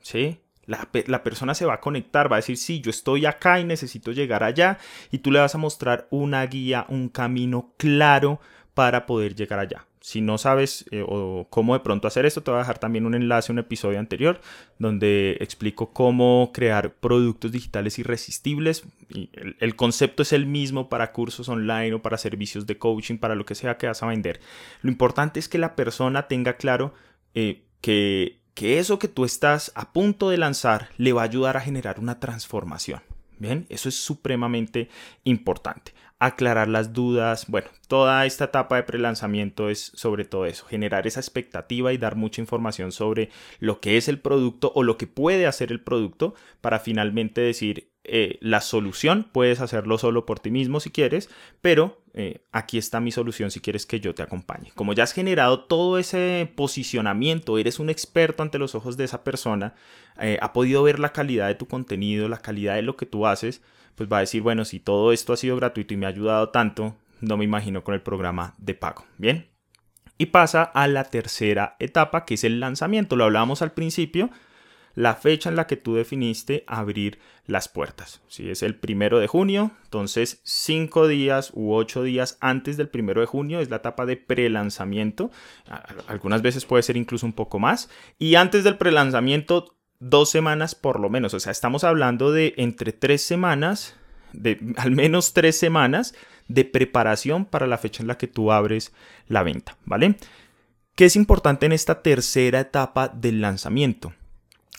¿Sí? 0.00 0.38
La, 0.66 0.86
la, 1.06 1.22
persona 1.22 1.54
se 1.54 1.64
va 1.64 1.74
a 1.74 1.80
conectar, 1.80 2.30
va 2.30 2.36
a 2.36 2.40
decir, 2.40 2.58
sí, 2.58 2.82
yo 2.82 2.90
estoy 2.90 3.24
acá 3.24 3.58
y 3.58 3.64
necesito 3.64 4.12
llegar 4.12 4.44
allá, 4.44 4.78
y 5.10 5.18
tú 5.18 5.32
le 5.32 5.40
vas 5.40 5.54
a 5.54 5.58
mostrar 5.58 6.06
una 6.10 6.44
guía, 6.44 6.84
un 6.90 7.08
camino 7.08 7.72
claro 7.78 8.38
para 8.74 9.06
poder 9.06 9.34
llegar 9.34 9.58
allá. 9.58 9.86
Si 10.02 10.20
no 10.20 10.36
sabes 10.36 10.84
eh, 10.90 11.02
o 11.06 11.46
cómo 11.48 11.72
de 11.72 11.80
pronto 11.80 12.06
hacer 12.06 12.26
esto, 12.26 12.42
te 12.42 12.50
voy 12.50 12.58
a 12.58 12.60
dejar 12.60 12.78
también 12.78 13.06
un 13.06 13.14
enlace 13.14 13.50
un 13.50 13.58
episodio 13.58 13.98
anterior 13.98 14.42
donde 14.78 15.38
explico 15.40 15.92
cómo 15.94 16.50
crear 16.52 16.94
productos 16.94 17.50
digitales 17.50 17.98
irresistibles. 17.98 18.84
El, 19.58 19.74
concepto 19.74 20.22
es 20.22 20.34
el 20.34 20.44
mismo 20.44 20.90
para 20.90 21.12
cursos 21.12 21.48
online 21.48 21.94
o 21.94 22.02
para 22.02 22.18
servicios 22.18 22.66
de 22.66 22.76
coaching, 22.76 23.16
para 23.16 23.34
lo 23.34 23.46
que 23.46 23.54
sea 23.54 23.78
que 23.78 23.86
vas 23.86 24.02
a 24.02 24.06
vender. 24.06 24.40
Lo 24.82 24.90
importante 24.90 25.40
es 25.40 25.48
que 25.48 25.58
la 25.58 25.74
persona 25.74 26.28
tenga 26.28 26.58
claro 26.58 26.92
eh, 27.34 27.62
que, 27.80 28.40
que 28.54 28.78
eso 28.78 28.98
que 28.98 29.08
tú 29.08 29.24
estás 29.24 29.72
a 29.74 29.92
punto 29.92 30.30
de 30.30 30.38
lanzar 30.38 30.88
le 30.96 31.12
va 31.12 31.22
a 31.22 31.26
ayudar 31.26 31.56
a 31.56 31.60
generar 31.60 32.00
una 32.00 32.20
transformación. 32.20 33.02
Bien, 33.38 33.66
eso 33.68 33.88
es 33.88 33.94
supremamente 33.94 34.88
importante. 35.24 35.94
Aclarar 36.18 36.66
las 36.66 36.92
dudas, 36.92 37.46
bueno, 37.46 37.68
toda 37.86 38.26
esta 38.26 38.46
etapa 38.46 38.74
de 38.74 38.82
prelanzamiento 38.82 39.70
es 39.70 39.92
sobre 39.94 40.24
todo 40.24 40.46
eso, 40.46 40.66
generar 40.66 41.06
esa 41.06 41.20
expectativa 41.20 41.92
y 41.92 41.98
dar 41.98 42.16
mucha 42.16 42.40
información 42.40 42.90
sobre 42.90 43.30
lo 43.60 43.80
que 43.80 43.96
es 43.96 44.08
el 44.08 44.18
producto 44.18 44.72
o 44.74 44.82
lo 44.82 44.96
que 44.96 45.06
puede 45.06 45.46
hacer 45.46 45.70
el 45.70 45.80
producto 45.80 46.34
para 46.60 46.80
finalmente 46.80 47.40
decir, 47.40 47.92
eh, 48.02 48.38
la 48.40 48.60
solución, 48.60 49.28
puedes 49.32 49.60
hacerlo 49.60 49.98
solo 49.98 50.26
por 50.26 50.40
ti 50.40 50.50
mismo 50.50 50.80
si 50.80 50.90
quieres, 50.90 51.30
pero 51.60 52.02
eh, 52.20 52.44
aquí 52.50 52.78
está 52.78 52.98
mi 52.98 53.12
solución 53.12 53.52
si 53.52 53.60
quieres 53.60 53.86
que 53.86 54.00
yo 54.00 54.12
te 54.12 54.24
acompañe. 54.24 54.72
Como 54.74 54.92
ya 54.92 55.04
has 55.04 55.12
generado 55.12 55.60
todo 55.66 55.98
ese 55.98 56.52
posicionamiento, 56.56 57.58
eres 57.58 57.78
un 57.78 57.90
experto 57.90 58.42
ante 58.42 58.58
los 58.58 58.74
ojos 58.74 58.96
de 58.96 59.04
esa 59.04 59.22
persona, 59.22 59.76
eh, 60.18 60.36
ha 60.42 60.52
podido 60.52 60.82
ver 60.82 60.98
la 60.98 61.12
calidad 61.12 61.46
de 61.46 61.54
tu 61.54 61.68
contenido, 61.68 62.28
la 62.28 62.38
calidad 62.38 62.74
de 62.74 62.82
lo 62.82 62.96
que 62.96 63.06
tú 63.06 63.28
haces, 63.28 63.62
pues 63.94 64.08
va 64.12 64.16
a 64.16 64.20
decir, 64.22 64.42
bueno, 64.42 64.64
si 64.64 64.80
todo 64.80 65.12
esto 65.12 65.32
ha 65.32 65.36
sido 65.36 65.54
gratuito 65.54 65.94
y 65.94 65.96
me 65.96 66.06
ha 66.06 66.08
ayudado 66.08 66.48
tanto, 66.48 66.96
no 67.20 67.36
me 67.36 67.44
imagino 67.44 67.84
con 67.84 67.94
el 67.94 68.02
programa 68.02 68.56
de 68.58 68.74
pago. 68.74 69.04
Bien. 69.16 69.46
Y 70.18 70.26
pasa 70.26 70.64
a 70.64 70.88
la 70.88 71.04
tercera 71.04 71.76
etapa, 71.78 72.24
que 72.24 72.34
es 72.34 72.42
el 72.42 72.58
lanzamiento. 72.58 73.14
Lo 73.14 73.26
hablábamos 73.26 73.62
al 73.62 73.70
principio, 73.70 74.30
la 74.98 75.14
fecha 75.14 75.48
en 75.48 75.54
la 75.54 75.68
que 75.68 75.76
tú 75.76 75.94
definiste 75.94 76.64
abrir 76.66 77.20
las 77.46 77.68
puertas. 77.68 78.20
Si 78.26 78.50
es 78.50 78.64
el 78.64 78.74
primero 78.74 79.20
de 79.20 79.28
junio, 79.28 79.70
entonces 79.84 80.40
cinco 80.42 81.06
días 81.06 81.52
u 81.54 81.72
ocho 81.72 82.02
días 82.02 82.36
antes 82.40 82.76
del 82.76 82.88
primero 82.88 83.20
de 83.20 83.28
junio 83.28 83.60
es 83.60 83.70
la 83.70 83.76
etapa 83.76 84.06
de 84.06 84.16
prelanzamiento. 84.16 85.30
Algunas 86.08 86.42
veces 86.42 86.64
puede 86.64 86.82
ser 86.82 86.96
incluso 86.96 87.26
un 87.26 87.32
poco 87.32 87.60
más. 87.60 87.88
Y 88.18 88.34
antes 88.34 88.64
del 88.64 88.76
prelanzamiento, 88.76 89.76
dos 90.00 90.30
semanas 90.30 90.74
por 90.74 90.98
lo 90.98 91.08
menos. 91.10 91.32
O 91.32 91.38
sea, 91.38 91.52
estamos 91.52 91.84
hablando 91.84 92.32
de 92.32 92.54
entre 92.56 92.90
tres 92.90 93.22
semanas, 93.22 93.94
de 94.32 94.58
al 94.78 94.90
menos 94.90 95.32
tres 95.32 95.56
semanas 95.56 96.16
de 96.48 96.64
preparación 96.64 97.44
para 97.44 97.68
la 97.68 97.78
fecha 97.78 98.02
en 98.02 98.08
la 98.08 98.18
que 98.18 98.26
tú 98.26 98.50
abres 98.50 98.92
la 99.28 99.44
venta, 99.44 99.76
¿vale? 99.84 100.16
¿Qué 100.96 101.04
es 101.04 101.14
importante 101.14 101.66
en 101.66 101.72
esta 101.72 102.02
tercera 102.02 102.58
etapa 102.58 103.06
del 103.06 103.40
lanzamiento? 103.40 104.12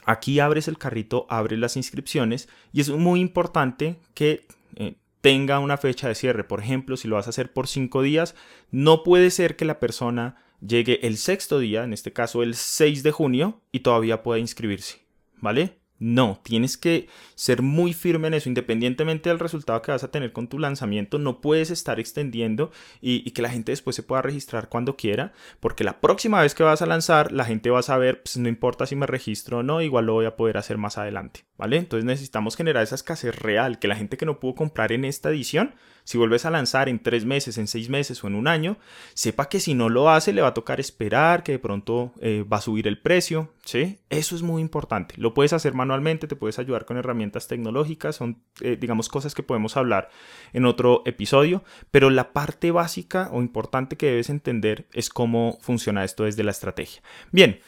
Aquí 0.10 0.40
abres 0.40 0.68
el 0.68 0.80
carrito, 0.80 1.28
abres 1.30 1.60
las 1.60 1.78
inscripciones 1.78 2.50
y 2.74 2.82
es 2.82 2.90
muy 2.90 3.20
importante 3.20 3.98
que 4.16 4.48
eh, 4.76 4.96
tenga 5.22 5.60
una 5.60 5.78
fecha 5.78 6.08
de 6.08 6.16
cierre. 6.16 6.44
Por 6.44 6.62
ejemplo, 6.62 6.98
si 6.98 7.08
lo 7.08 7.16
vas 7.16 7.28
a 7.28 7.30
hacer 7.30 7.54
por 7.54 7.68
cinco 7.68 8.02
días, 8.02 8.34
no 8.72 9.04
puede 9.04 9.30
ser 9.30 9.56
que 9.56 9.66
la 9.66 9.80
persona 9.80 10.42
llegue 10.66 11.06
el 11.06 11.18
sexto 11.18 11.60
día, 11.60 11.84
en 11.84 11.94
este 11.94 12.12
caso 12.12 12.42
el 12.42 12.56
6 12.56 13.04
de 13.04 13.12
junio, 13.12 13.62
y 13.72 13.82
todavía 13.82 14.24
pueda 14.24 14.40
inscribirse. 14.40 14.98
¿Vale? 15.42 15.78
No, 16.00 16.40
tienes 16.44 16.78
que 16.78 17.10
ser 17.36 17.62
muy 17.62 17.94
firme 17.94 18.30
en 18.30 18.34
eso, 18.34 18.48
independientemente 18.48 19.30
del 19.30 19.38
resultado 19.38 19.82
que 19.82 19.92
vas 19.92 20.04
a 20.06 20.12
tener 20.12 20.32
con 20.32 20.48
tu 20.48 20.58
lanzamiento, 20.58 21.20
no 21.20 21.42
puedes 21.42 21.72
estar 21.72 22.00
extendiendo 22.00 22.72
y, 23.02 23.30
que 23.32 23.42
la 23.42 23.50
gente 23.50 23.74
después 23.74 23.98
se 23.98 24.04
pueda 24.04 24.22
registrar 24.22 24.70
cuando 24.70 24.96
quiera, 24.96 25.34
porque 25.60 25.84
la 25.84 26.00
próxima 26.00 26.42
vez 26.42 26.56
que 26.56 26.64
vas 26.64 26.82
a 26.82 26.86
lanzar, 26.86 27.34
la 27.34 27.44
gente 27.44 27.70
va 27.70 27.80
a 27.80 27.84
saber, 27.84 28.24
pues 28.24 28.38
no 28.38 28.48
importa 28.48 28.86
si 28.86 28.96
me 28.96 29.08
registro 29.08 29.58
o 29.58 29.64
no, 29.64 29.82
igual 29.82 30.06
lo 30.06 30.14
voy 30.14 30.26
a 30.26 30.38
poder 30.38 30.58
hacer 30.58 30.78
más 30.78 30.98
adelante, 30.98 31.44
¿vale? 31.58 31.76
Entonces 31.76 32.06
necesitamos 32.06 32.56
generar 32.56 32.84
esa 32.84 32.96
escasez 32.96 33.36
real, 33.36 33.78
que 33.78 33.90
la 33.90 33.96
gente 33.98 34.16
que 34.16 34.26
no 34.26 34.40
pudo 34.40 34.56
comprar 34.56 34.94
en 34.94 35.04
esta 35.04 35.30
edición, 35.30 35.76
si 36.10 36.18
vuelves 36.18 36.44
a 36.46 36.50
lanzar 36.50 36.90
en 36.90 36.98
tres 36.98 37.24
meses, 37.24 37.60
en 37.60 37.68
seis 37.68 37.88
meses 37.88 38.24
o 38.24 38.28
en 38.28 38.34
un 38.34 38.48
año, 38.48 38.80
sepa 39.14 39.48
que 39.48 39.60
si 39.60 39.76
no 39.76 39.90
lo 39.90 40.10
hace 40.10 40.34
le 40.34 40.42
va 40.42 40.48
a 40.48 40.54
tocar 40.56 40.80
esperar, 40.80 41.44
que 41.44 41.52
de 41.52 41.60
pronto 41.60 42.14
eh, 42.20 42.44
va 42.52 42.58
a 42.58 42.62
subir 42.62 42.88
el 42.88 43.00
precio, 43.00 43.54
¿sí? 43.64 44.00
Eso 44.10 44.36
es 44.36 44.42
muy 44.42 44.60
importante. 44.60 45.14
Lo 45.20 45.36
puedes 45.36 45.54
hacer 45.54 45.76
manualmente, 45.76 46.26
te 46.26 46.36
puedes 46.36 46.58
ayudar 46.58 46.86
con 46.86 46.98
herramientas 46.98 47.48
tecnológicas, 47.48 48.16
son, 48.16 48.42
eh, 48.60 48.76
digamos, 48.82 49.08
cosas 49.08 49.36
que 49.36 49.44
podemos 49.44 49.78
hablar 49.78 50.10
en 50.52 50.66
otro 50.66 51.04
episodio, 51.06 51.64
pero 51.92 52.10
la 52.10 52.34
parte 52.34 52.72
básica 52.72 53.30
o 53.32 53.40
importante 53.42 53.96
que 53.96 54.08
debes 54.08 54.32
entender 54.32 54.88
es 54.94 55.12
cómo 55.12 55.60
funciona 55.62 56.04
esto 56.04 56.24
desde 56.24 56.44
la 56.44 56.50
estrategia. 56.50 57.04
Bien, 57.32 57.60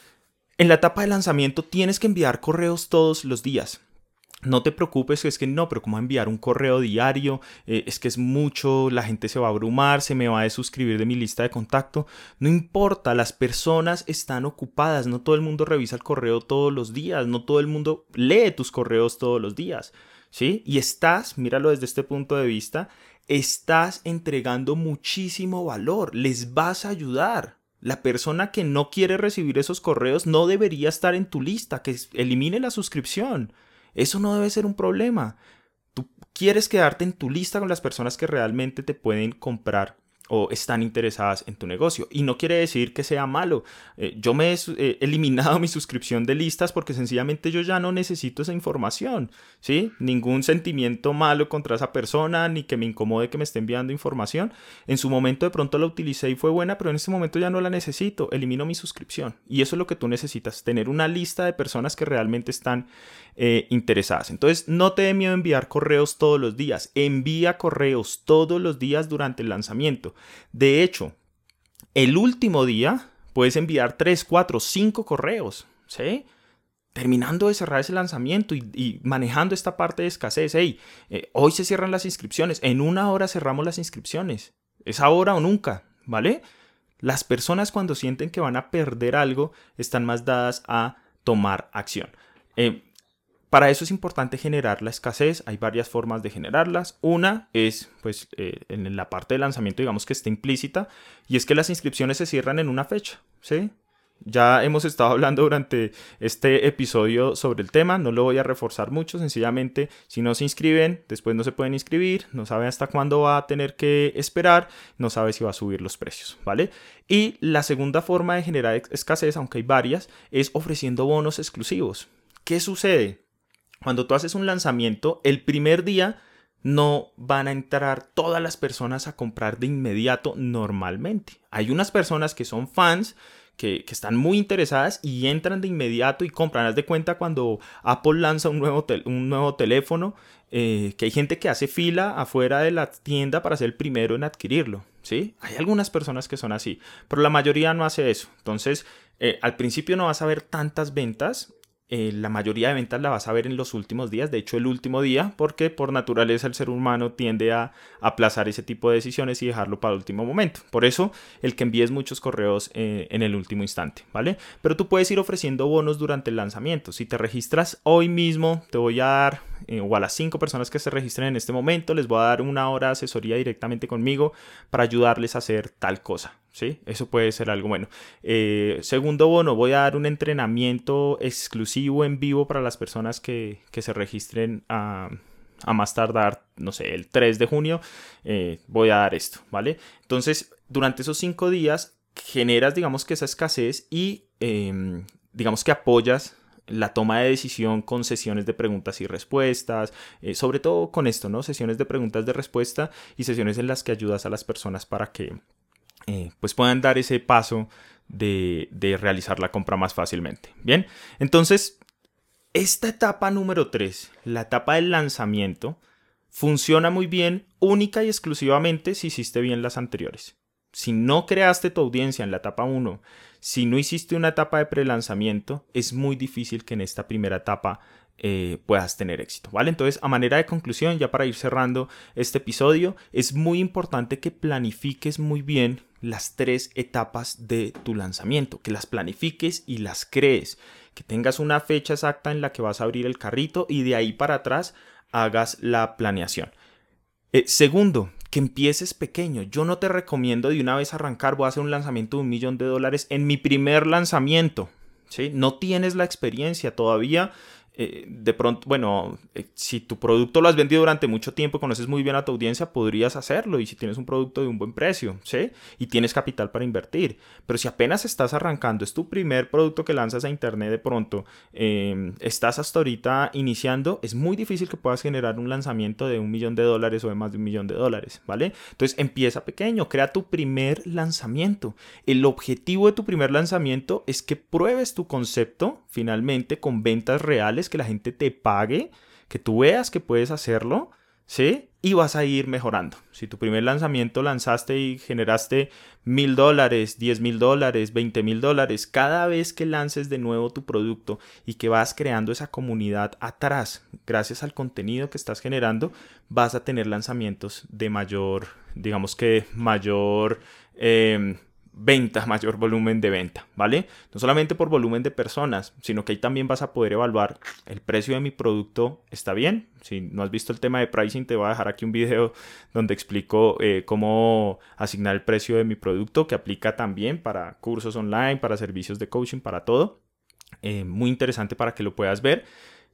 en 0.58 0.68
la 0.68 0.74
etapa 0.74 1.02
de 1.02 1.10
lanzamiento 1.10 1.64
tienes 1.64 2.00
que 2.00 2.08
enviar 2.08 2.40
correos 2.40 2.90
todos 2.90 3.24
los 3.24 3.44
días. 3.44 3.82
No 4.44 4.64
te 4.64 4.72
preocupes, 4.72 5.24
es 5.26 5.38
que 5.38 5.46
no, 5.46 5.70
pero 5.70 5.84
¿cómo 5.84 6.00
enviar 6.00 6.28
un 6.28 6.38
correo 6.38 6.80
diario? 6.80 7.42
Eh, 7.68 7.84
es 7.86 8.00
que 8.00 8.08
es 8.08 8.18
mucho, 8.18 8.90
la 8.90 9.04
gente 9.04 9.30
se 9.30 9.40
va 9.40 9.48
a 9.48 9.52
abrumar, 9.52 10.02
se 10.02 10.16
me 10.16 10.28
va 10.28 10.40
a 10.40 10.44
desuscribir 10.44 10.98
de 10.98 11.06
mi 11.06 11.16
lista 11.16 11.44
de 11.44 11.52
contacto. 11.52 12.08
No 12.40 12.50
importa, 12.50 13.14
las 13.14 13.34
personas 13.34 14.04
están 14.08 14.46
ocupadas, 14.46 15.06
no 15.06 15.22
todo 15.22 15.36
el 15.36 15.42
mundo 15.42 15.64
revisa 15.66 15.96
el 15.96 16.04
correo 16.04 16.42
todos 16.42 16.74
los 16.74 16.94
días, 16.94 17.28
no 17.28 17.44
todo 17.44 17.60
el 17.60 17.68
mundo 17.68 18.08
lee 18.14 18.52
tus 18.52 18.72
correos 18.72 19.20
todos 19.20 19.40
los 19.40 19.56
días, 19.56 19.94
¿sí? 20.32 20.64
Y 20.66 20.80
estás, 20.80 21.38
míralo 21.38 21.70
desde 21.70 21.86
este 21.86 22.02
punto 22.02 22.36
de 22.36 22.48
vista, 22.48 22.90
estás 23.28 24.02
entregando 24.06 24.76
muchísimo 24.76 25.64
valor, 25.66 26.16
les 26.16 26.56
vas 26.56 26.86
a 26.86 26.90
ayudar. 26.90 27.58
La 27.80 28.02
persona 28.02 28.52
que 28.52 28.64
no 28.64 28.90
quiere 28.90 29.18
recibir 29.18 29.58
esos 29.58 29.82
correos 29.82 30.26
no 30.26 30.48
debería 30.48 30.90
estar 30.90 31.16
en 31.16 31.26
tu 31.26 31.42
lista, 31.42 31.82
que 31.82 31.96
elimine 32.14 32.60
la 32.60 32.72
suscripción. 32.72 33.54
Eso 33.94 34.20
no 34.20 34.36
debe 34.36 34.50
ser 34.50 34.66
un 34.66 34.76
problema. 34.76 35.38
Tú 35.94 36.10
quieres 36.34 36.70
quedarte 36.70 37.04
en 37.04 37.14
tu 37.14 37.30
lista 37.30 37.60
con 37.60 37.70
las 37.70 37.82
personas 37.82 38.18
que 38.18 38.28
realmente 38.28 38.84
te 38.84 38.94
pueden 38.94 39.32
comprar 39.32 40.01
o 40.34 40.50
están 40.50 40.82
interesadas 40.82 41.44
en 41.46 41.56
tu 41.56 41.68
negocio. 41.68 42.08
Y 42.10 42.24
no 42.24 42.38
quiere 42.38 42.56
decir 42.56 42.94
que 42.94 43.04
sea 43.04 43.28
malo. 43.28 43.66
Eh, 43.98 44.16
yo 44.18 44.34
me 44.34 44.54
he 44.54 44.58
eh, 44.78 44.98
eliminado 45.02 45.60
mi 45.60 45.68
suscripción 45.68 46.26
de 46.26 46.36
listas 46.36 46.72
porque 46.72 46.94
sencillamente 46.94 47.52
yo 47.52 47.60
ya 47.60 47.82
no 47.82 47.92
necesito 47.92 48.42
esa 48.42 48.54
información, 48.54 49.30
¿sí? 49.60 49.92
Ningún 50.00 50.44
sentimiento 50.44 51.12
malo 51.12 51.50
contra 51.50 51.76
esa 51.76 51.92
persona, 51.92 52.48
ni 52.48 52.64
que 52.64 52.78
me 52.78 52.86
incomode 52.86 53.30
que 53.30 53.38
me 53.38 53.44
esté 53.44 53.60
enviando 53.60 53.92
información. 53.92 54.54
En 54.88 54.98
su 54.98 55.10
momento 55.10 55.46
de 55.46 55.50
pronto 55.50 55.78
la 55.78 55.86
utilicé 55.86 56.30
y 56.30 56.36
fue 56.36 56.50
buena, 56.50 56.78
pero 56.78 56.92
en 56.92 56.96
este 56.96 57.12
momento 57.12 57.38
ya 57.38 57.50
no 57.50 57.60
la 57.60 57.70
necesito. 57.70 58.32
Elimino 58.32 58.66
mi 58.66 58.74
suscripción. 58.74 59.36
Y 59.50 59.62
eso 59.62 59.76
es 59.76 59.80
lo 59.80 59.88
que 59.88 59.98
tú 59.98 60.08
necesitas, 60.08 60.64
tener 60.64 60.88
una 60.88 61.10
lista 61.10 61.44
de 61.44 61.52
personas 61.52 61.98
que 61.98 62.06
realmente 62.06 62.52
están 62.52 62.88
eh, 63.36 63.68
interesadas. 63.70 64.30
Entonces, 64.30 64.70
no 64.70 64.94
te 64.94 65.02
dé 65.02 65.14
miedo 65.14 65.34
enviar 65.34 65.68
correos 65.68 66.18
todos 66.18 66.40
los 66.40 66.56
días. 66.56 66.92
Envía 66.96 67.58
correos 67.58 68.24
todos 68.24 68.62
los 68.62 68.80
días 68.80 69.10
durante 69.10 69.44
el 69.44 69.50
lanzamiento. 69.50 70.16
De 70.52 70.84
hecho, 70.84 71.14
el 71.94 72.18
último 72.18 72.66
día 72.66 73.10
puedes 73.34 73.56
enviar 73.56 73.94
3, 73.94 74.24
4, 74.26 74.60
5 74.60 75.06
correos. 75.06 75.68
¿Sí? 75.88 76.26
terminando 76.94 77.48
de 77.48 77.54
cerrar 77.54 77.80
ese 77.80 77.94
lanzamiento 77.94 78.54
y, 78.56 79.00
manejando 79.04 79.56
esta 79.56 79.78
parte 79.78 80.04
de 80.04 80.08
escasez. 80.08 80.56
Hey, 80.56 80.80
eh, 81.10 81.30
hoy 81.34 81.52
se 81.52 81.66
cierran 81.66 81.92
las 81.92 82.06
inscripciones, 82.06 82.60
en 82.64 82.82
una 82.82 83.10
hora 83.12 83.28
cerramos 83.28 83.66
las 83.66 83.78
inscripciones. 83.78 84.54
Es 84.84 85.00
ahora 85.00 85.36
o 85.36 85.40
nunca, 85.40 85.84
¿vale? 86.06 86.42
Las 87.00 87.24
personas 87.24 87.72
cuando 87.72 87.96
sienten 87.96 88.30
que 88.30 88.42
van 88.42 88.56
a 88.56 88.72
perder 88.72 89.16
algo 89.16 89.54
están 89.78 90.06
más 90.06 90.26
dadas 90.26 90.64
a 90.68 90.98
tomar 91.24 91.70
acción. 91.74 92.10
Eh, 92.58 92.84
para 93.52 93.70
eso 93.70 93.84
es 93.84 93.92
importante 93.92 94.38
generar 94.38 94.82
la 94.82 94.90
escasez. 94.92 95.44
Hay 95.46 95.58
varias 95.58 95.90
formas 95.90 96.24
de 96.24 96.30
generarlas. 96.30 96.98
Una 97.02 97.50
es, 97.52 97.90
pues, 98.02 98.30
eh, 98.38 98.62
en 98.70 98.96
la 98.96 99.10
parte 99.10 99.34
de 99.34 99.40
lanzamiento, 99.40 99.82
digamos 99.82 100.06
que 100.06 100.14
está 100.14 100.30
implícita, 100.30 100.88
y 101.28 101.36
es 101.36 101.46
que 101.46 101.54
las 101.54 101.70
inscripciones 101.70 102.16
se 102.16 102.26
cierran 102.26 102.60
en 102.60 102.70
una 102.70 102.86
fecha, 102.86 103.20
¿sí? 103.42 103.70
Ya 104.24 104.64
hemos 104.64 104.86
estado 104.86 105.10
hablando 105.10 105.42
durante 105.42 105.92
este 106.22 106.66
episodio 106.66 107.36
sobre 107.36 107.62
el 107.62 107.72
tema, 107.72 107.98
no 107.98 108.14
lo 108.14 108.24
voy 108.24 108.38
a 108.38 108.44
reforzar 108.44 108.90
mucho, 108.90 109.20
sencillamente 109.20 109.90
si 110.08 110.22
no 110.22 110.34
se 110.34 110.46
inscriben, 110.46 111.04
después 111.10 111.36
no 111.36 111.44
se 111.44 111.52
pueden 111.52 111.74
inscribir, 111.74 112.28
no 112.32 112.46
saben 112.46 112.68
hasta 112.68 112.88
cuándo 112.88 113.20
va 113.20 113.36
a 113.36 113.48
tener 113.48 113.76
que 113.76 114.14
esperar, 114.16 114.70
no 114.98 115.10
sabe 115.10 115.34
si 115.34 115.44
va 115.44 115.50
a 115.50 115.54
subir 115.54 115.82
los 115.82 115.98
precios, 115.98 116.38
¿vale? 116.46 116.70
Y 117.10 117.36
la 117.42 117.64
segunda 117.64 118.02
forma 118.02 118.36
de 118.36 118.44
generar 118.44 118.82
escasez, 118.92 119.36
aunque 119.36 119.58
hay 119.58 119.64
varias, 119.64 120.08
es 120.30 120.52
ofreciendo 120.54 121.04
bonos 121.04 121.38
exclusivos. 121.38 122.08
¿Qué 122.46 122.62
sucede? 122.62 123.21
Cuando 123.84 124.06
tú 124.06 124.14
haces 124.14 124.36
un 124.36 124.46
lanzamiento, 124.46 125.22
el 125.24 125.42
primer 125.42 125.84
día 125.84 126.22
no 126.64 127.12
van 127.18 127.48
a 127.48 127.52
entrar 127.52 128.04
todas 128.04 128.42
las 128.42 128.56
personas 128.56 129.08
a 129.08 129.16
comprar 129.16 129.58
de 129.58 129.68
inmediato 129.68 130.34
normalmente. 130.38 131.34
Hay 131.50 131.72
unas 131.72 131.90
personas 131.90 132.36
que 132.36 132.46
son 132.46 132.68
fans, 132.68 133.16
que, 133.58 133.84
están 133.90 134.16
muy 134.16 134.38
interesadas 134.38 135.00
y 135.02 135.28
entran 135.28 135.62
de 135.62 135.68
inmediato 135.68 136.24
y 136.26 136.30
compran. 136.30 136.68
Haz 136.68 136.76
de 136.76 136.86
cuenta 136.86 137.18
cuando 137.18 137.60
Apple 137.82 138.20
lanza 138.20 138.50
un 138.50 138.60
nuevo, 138.60 138.86
un 139.06 139.30
nuevo 139.30 139.56
teléfono, 139.56 140.16
eh, 140.52 140.94
que 140.98 141.06
hay 141.06 141.12
gente 141.12 141.40
que 141.40 141.50
hace 141.50 141.68
fila 141.68 142.20
afuera 142.22 142.60
de 142.60 142.72
la 142.72 142.92
tienda 142.92 143.42
para 143.42 143.58
ser 143.58 143.66
el 143.66 143.74
primero 143.74 144.16
en 144.16 144.24
adquirirlo. 144.24 144.84
¿sí? 145.02 145.36
Hay 145.42 145.56
algunas 145.56 145.90
personas 145.90 146.28
que 146.28 146.38
son 146.38 146.52
así, 146.52 146.80
pero 147.08 147.22
la 147.22 147.30
mayoría 147.30 147.74
no 147.74 147.86
hace 147.86 148.12
eso. 148.12 148.28
Entonces, 148.38 148.86
eh, 149.20 149.40
al 149.42 149.56
principio 149.56 149.98
no 149.98 150.06
vas 150.06 150.22
a 150.22 150.28
ver 150.28 150.42
tantas 150.42 150.94
ventas 150.94 151.54
eh, 151.94 152.14
la 152.14 152.30
mayoría 152.30 152.70
de 152.70 152.74
ventas 152.74 153.02
la 153.02 153.10
vas 153.10 153.28
a 153.28 153.34
ver 153.34 153.46
en 153.46 153.58
los 153.58 153.74
últimos 153.74 154.10
días, 154.10 154.32
de 154.32 154.38
hecho 154.38 154.56
el 154.56 154.66
último 154.66 155.02
día, 155.02 155.34
porque 155.36 155.70
por 155.70 155.92
naturaleza 155.92 156.48
el 156.48 156.54
ser 156.54 156.70
humano 156.70 157.12
tiende 157.12 157.52
a 157.52 157.74
aplazar 158.00 158.48
ese 158.48 158.64
tipo 158.64 158.90
de 158.90 158.96
decisiones 158.96 159.42
y 159.42 159.48
dejarlo 159.48 159.82
para 159.82 159.94
el 159.94 159.98
último 159.98 160.24
momento. 160.24 160.62
Por 160.70 160.86
eso 160.86 161.12
el 161.42 161.58
que 161.58 161.64
envíes 161.64 161.92
muchos 161.92 162.22
correos 162.22 162.72
eh, 162.76 163.10
en 163.12 163.24
el 163.24 163.36
último 163.36 163.64
instante, 163.64 164.04
¿vale? 164.14 164.38
Pero 164.62 164.78
tú 164.78 164.88
puedes 164.88 165.12
ir 165.12 165.20
ofreciendo 165.20 165.68
bonos 165.68 166.00
durante 166.00 166.30
el 166.30 166.38
lanzamiento. 166.38 166.94
Si 166.94 167.06
te 167.06 167.18
registras 167.18 167.82
hoy 167.84 168.08
mismo, 168.08 168.64
te 168.72 168.78
voy 168.78 169.02
a 169.02 169.06
dar 169.06 169.42
eh, 169.68 169.82
o 169.82 169.94
a 169.94 170.00
las 170.00 170.14
cinco 170.14 170.40
personas 170.40 170.70
que 170.70 170.80
se 170.80 170.90
registren 170.90 171.28
en 171.28 171.36
este 171.36 171.52
momento, 171.52 171.94
les 171.94 172.08
voy 172.08 172.20
a 172.20 172.24
dar 172.24 172.42
una 172.42 172.70
hora 172.70 172.88
de 172.88 172.94
asesoría 172.94 173.36
directamente 173.36 173.90
conmigo 173.90 174.32
para 174.70 174.84
ayudarles 174.84 175.36
a 175.36 175.40
hacer 175.40 175.68
tal 175.68 176.02
cosa. 176.02 176.41
¿Sí? 176.52 176.80
Eso 176.86 177.10
puede 177.10 177.32
ser 177.32 177.50
algo 177.50 177.70
bueno. 177.70 177.88
Eh, 178.24 178.80
segundo 178.82 179.28
bono, 179.28 179.56
voy 179.56 179.72
a 179.72 179.80
dar 179.80 179.96
un 179.96 180.06
entrenamiento 180.06 181.18
exclusivo 181.22 182.04
en 182.04 182.20
vivo 182.20 182.46
para 182.48 182.62
las 182.62 182.76
personas 182.76 183.22
que, 183.22 183.60
se 183.72 183.94
registren 183.94 184.66
a, 184.68 185.10
más 185.68 185.94
tardar, 185.94 186.46
no 186.58 186.72
sé, 186.72 186.94
el 186.94 187.08
3 187.08 187.40
de 187.40 187.46
junio. 187.46 187.80
Eh, 188.26 188.60
voy 188.68 188.90
a 188.90 188.98
dar 188.98 189.16
esto, 189.16 189.40
¿vale? 189.50 189.78
Entonces, 190.02 190.54
durante 190.68 191.04
esos 191.04 191.18
cinco 191.18 191.50
días 191.50 191.98
generas, 192.16 192.76
digamos 192.76 193.06
que 193.06 193.14
esa 193.14 193.26
escasez 193.26 193.88
y 193.90 194.26
em, 194.40 195.06
digamos 195.34 195.64
que 195.64 195.72
apoyas 195.72 196.36
la 196.68 196.94
toma 196.94 197.20
de 197.20 197.30
decisión 197.30 197.82
con 197.82 198.04
sesiones 198.04 198.46
de 198.46 198.54
preguntas 198.54 199.02
y 199.02 199.08
respuestas, 199.08 199.94
eh, 200.22 200.36
sobre 200.36 200.60
todo 200.60 200.92
con 200.92 201.08
esto, 201.08 201.30
¿no? 201.30 201.44
Sesiones 201.44 201.78
de 201.78 201.86
preguntas 201.86 202.26
de 202.26 202.34
respuesta 202.34 202.92
y 203.18 203.24
sesiones 203.24 203.58
en 203.58 203.68
las 203.68 203.84
que 203.84 203.92
ayudas 203.92 204.26
a 204.26 204.30
las 204.30 204.44
personas 204.44 204.86
para 204.86 205.12
que 205.12 205.34
eh, 206.08 206.32
pues 206.40 206.54
puedan 206.54 206.82
dar 206.82 206.98
ese 206.98 207.20
paso 207.20 207.70
de, 208.08 208.68
de 208.72 208.98
realizar 208.98 209.40
la 209.40 209.52
compra 209.52 209.78
más 209.78 209.94
fácilmente. 209.94 210.54
Bien, 210.64 210.86
entonces, 211.20 211.80
esta 212.54 212.90
etapa 212.90 213.32
número 213.32 213.70
3, 213.70 214.12
la 214.26 214.42
etapa 214.42 214.76
del 214.76 214.92
lanzamiento, 214.92 215.80
funciona 216.30 216.90
muy 216.90 217.08
bien 217.08 217.46
única 217.60 218.04
y 218.04 218.08
exclusivamente 218.08 218.96
si 218.96 219.08
hiciste 219.08 219.42
bien 219.42 219.62
las 219.62 219.78
anteriores. 219.78 220.38
Si 220.74 220.94
no 220.94 221.26
creaste 221.26 221.70
tu 221.70 221.82
audiencia 221.82 222.24
en 222.24 222.32
la 222.32 222.38
etapa 222.38 222.64
1 222.64 223.02
si 223.42 223.66
no 223.66 223.80
hiciste 223.80 224.16
una 224.16 224.30
etapa 224.30 224.60
de 224.60 224.68
prelanzamiento, 224.68 225.66
es 225.74 225.94
muy 225.94 226.16
difícil 226.16 226.64
que 226.64 226.76
en 226.76 226.82
esta 226.82 227.08
primera 227.08 227.38
etapa 227.38 227.80
eh, 228.18 228.60
puedas 228.66 228.98
tener 228.98 229.22
éxito, 229.22 229.50
¿vale? 229.52 229.70
Entonces, 229.70 230.00
a 230.02 230.08
manera 230.08 230.38
de 230.38 230.46
conclusión, 230.46 231.00
ya 231.00 231.12
para 231.12 231.26
ir 231.26 231.36
cerrando 231.36 231.90
este 232.16 232.38
episodio, 232.38 232.96
es 233.12 233.34
muy 233.34 233.60
importante 233.60 234.20
que 234.20 234.32
planifiques 234.32 235.20
muy 235.20 235.42
bien 235.42 235.82
las 236.02 236.36
tres 236.36 236.72
etapas 236.76 237.48
de 237.48 237.74
tu 237.84 237.96
lanzamiento, 237.96 238.60
que 238.62 238.72
las 238.72 238.86
planifiques 238.86 239.64
y 239.68 239.78
las 239.78 240.06
crees, 240.06 240.58
que 240.94 241.04
tengas 241.04 241.40
una 241.40 241.60
fecha 241.60 241.94
exacta 241.94 242.32
en 242.32 242.42
la 242.42 242.52
que 242.52 242.62
vas 242.62 242.82
a 242.82 242.84
abrir 242.84 243.06
el 243.06 243.18
carrito 243.18 243.66
y 243.70 243.84
de 243.84 243.96
ahí 243.96 244.14
para 244.14 244.36
atrás 244.36 244.74
hagas 245.12 245.58
la 245.62 245.98
planeación. 245.98 246.52
Eh, 247.34 247.44
segundo, 247.48 248.10
que 248.30 248.40
empieces 248.40 248.94
pequeño. 248.94 249.44
Yo 249.44 249.66
no 249.66 249.78
te 249.78 249.88
recomiendo 249.88 250.50
de 250.50 250.60
una 250.60 250.76
vez 250.76 250.94
arrancar, 250.94 251.36
voy 251.36 251.46
a 251.46 251.50
hacer 251.50 251.64
un 251.64 251.72
lanzamiento 251.72 252.18
de 252.18 252.22
un 252.24 252.30
millón 252.30 252.58
de 252.58 252.66
dólares 252.66 253.08
en 253.10 253.28
mi 253.28 253.38
primer 253.38 253.88
lanzamiento. 253.88 254.70
¿sí? 255.10 255.32
No 255.34 255.56
tienes 255.56 255.96
la 255.96 256.06
experiencia 256.06 256.76
todavía. 256.76 257.32
Eh, 257.84 258.06
de 258.08 258.34
pronto, 258.36 258.68
bueno, 258.68 259.18
eh, 259.34 259.48
si 259.56 259.80
tu 259.80 259.98
producto 259.98 260.40
lo 260.40 260.48
has 260.48 260.56
vendido 260.56 260.82
durante 260.82 261.08
mucho 261.08 261.34
tiempo, 261.34 261.60
conoces 261.60 261.88
muy 261.88 262.04
bien 262.04 262.16
a 262.16 262.24
tu 262.24 262.32
audiencia, 262.32 262.74
podrías 262.74 263.16
hacerlo 263.16 263.60
y 263.60 263.66
si 263.66 263.76
tienes 263.76 263.98
un 263.98 264.06
producto 264.06 264.42
de 264.42 264.48
un 264.48 264.60
buen 264.60 264.74
precio, 264.74 265.18
¿sí? 265.24 265.50
Y 265.80 265.88
tienes 265.88 266.14
capital 266.14 266.52
para 266.52 266.64
invertir. 266.64 267.18
Pero 267.48 267.58
si 267.58 267.68
apenas 267.68 268.06
estás 268.06 268.36
arrancando, 268.36 268.84
es 268.84 268.94
tu 268.94 269.10
primer 269.10 269.50
producto 269.50 269.84
que 269.84 269.94
lanzas 269.94 270.24
a 270.26 270.30
internet 270.30 270.70
de 270.70 270.78
pronto, 270.78 271.26
em, 271.54 272.14
estás 272.20 272.60
hasta 272.60 272.78
ahorita 272.78 273.32
iniciando, 273.34 274.00
es 274.04 274.14
muy 274.14 274.36
difícil 274.36 274.70
que 274.70 274.78
puedas 274.78 275.02
generar 275.02 275.40
un 275.40 275.50
lanzamiento 275.50 276.08
de 276.08 276.20
un 276.20 276.30
millón 276.30 276.54
de 276.54 276.62
dólares 276.62 277.04
o 277.04 277.10
de 277.10 277.16
más 277.16 277.32
de 277.32 277.40
un 277.40 277.46
millón 277.46 277.66
de 277.66 277.74
dólares, 277.74 278.22
¿vale? 278.28 278.54
Entonces 278.70 279.00
empieza 279.00 279.44
pequeño, 279.44 279.90
crea 279.90 280.14
tu 280.14 280.26
primer 280.26 280.86
lanzamiento. 280.86 281.76
El 282.06 282.26
objetivo 282.26 282.86
de 282.86 282.94
tu 282.94 283.06
primer 283.06 283.32
lanzamiento 283.32 284.04
es 284.06 284.22
que 284.22 284.36
pruebes 284.36 284.94
tu 284.94 285.08
concepto 285.08 285.82
finalmente 285.90 286.60
con 286.60 286.84
ventas 286.84 287.24
reales 287.24 287.71
que 287.72 287.80
la 287.80 287.86
gente 287.86 288.12
te 288.12 288.30
pague, 288.30 288.92
que 289.28 289.40
tú 289.40 289.62
veas 289.62 289.90
que 289.90 290.00
puedes 290.00 290.30
hacerlo, 290.30 290.92
¿sí? 291.26 291.70
Y 291.82 291.94
vas 291.94 292.16
a 292.16 292.26
ir 292.26 292.48
mejorando. 292.48 292.98
Si 293.12 293.26
tu 293.26 293.40
primer 293.40 293.64
lanzamiento 293.64 294.22
lanzaste 294.22 294.78
y 294.78 295.00
generaste 295.00 295.72
mil 296.04 296.36
dólares, 296.36 297.00
diez 297.00 297.20
mil 297.20 297.40
dólares, 297.40 297.94
veinte 297.94 298.22
mil 298.22 298.42
dólares, 298.42 298.86
cada 298.86 299.26
vez 299.26 299.54
que 299.54 299.66
lances 299.66 300.10
de 300.10 300.20
nuevo 300.20 300.52
tu 300.52 300.66
producto 300.66 301.18
y 301.46 301.56
que 301.56 301.70
vas 301.70 301.96
creando 301.96 302.32
esa 302.32 302.52
comunidad 302.52 303.14
atrás, 303.20 303.88
gracias 304.06 304.44
al 304.44 304.54
contenido 304.54 305.10
que 305.10 305.18
estás 305.18 305.40
generando, 305.40 305.92
vas 306.30 306.54
a 306.54 306.64
tener 306.64 306.86
lanzamientos 306.86 307.66
de 307.70 307.90
mayor, 307.90 308.48
digamos 308.76 309.16
que 309.16 309.46
mayor... 309.56 310.40
Eh, 310.76 311.38
venta, 311.74 312.26
mayor 312.26 312.58
volumen 312.58 313.02
de 313.02 313.10
venta, 313.10 313.48
¿vale? 313.56 313.88
No 314.14 314.20
solamente 314.20 314.56
por 314.56 314.70
volumen 314.70 315.04
de 315.04 315.12
personas, 315.12 315.74
sino 315.82 316.04
que 316.04 316.14
ahí 316.14 316.18
también 316.18 316.48
vas 316.48 316.62
a 316.62 316.74
poder 316.74 316.94
evaluar 316.94 317.40
el 317.66 317.82
precio 317.82 318.14
de 318.14 318.20
mi 318.20 318.32
producto, 318.32 319.04
¿está 319.10 319.34
bien? 319.34 319.70
Si 319.82 320.02
no 320.02 320.24
has 320.24 320.32
visto 320.32 320.52
el 320.52 320.60
tema 320.60 320.80
de 320.80 320.88
pricing, 320.88 321.26
te 321.26 321.36
voy 321.36 321.46
a 321.46 321.50
dejar 321.50 321.68
aquí 321.68 321.86
un 321.86 321.92
video 321.92 322.34
donde 322.74 322.94
explico 322.94 323.58
eh, 323.62 323.84
cómo 323.86 324.60
asignar 324.78 325.16
el 325.16 325.24
precio 325.24 325.58
de 325.58 325.64
mi 325.64 325.76
producto, 325.76 326.28
que 326.28 326.36
aplica 326.36 326.76
también 326.76 327.22
para 327.22 327.58
cursos 327.60 327.96
online, 327.96 328.38
para 328.38 328.58
servicios 328.58 329.00
de 329.00 329.10
coaching, 329.10 329.40
para 329.40 329.66
todo. 329.66 330.02
Eh, 330.62 330.84
muy 330.84 331.10
interesante 331.10 331.56
para 331.56 331.74
que 331.74 331.84
lo 331.84 331.96
puedas 331.96 332.22
ver. 332.22 332.46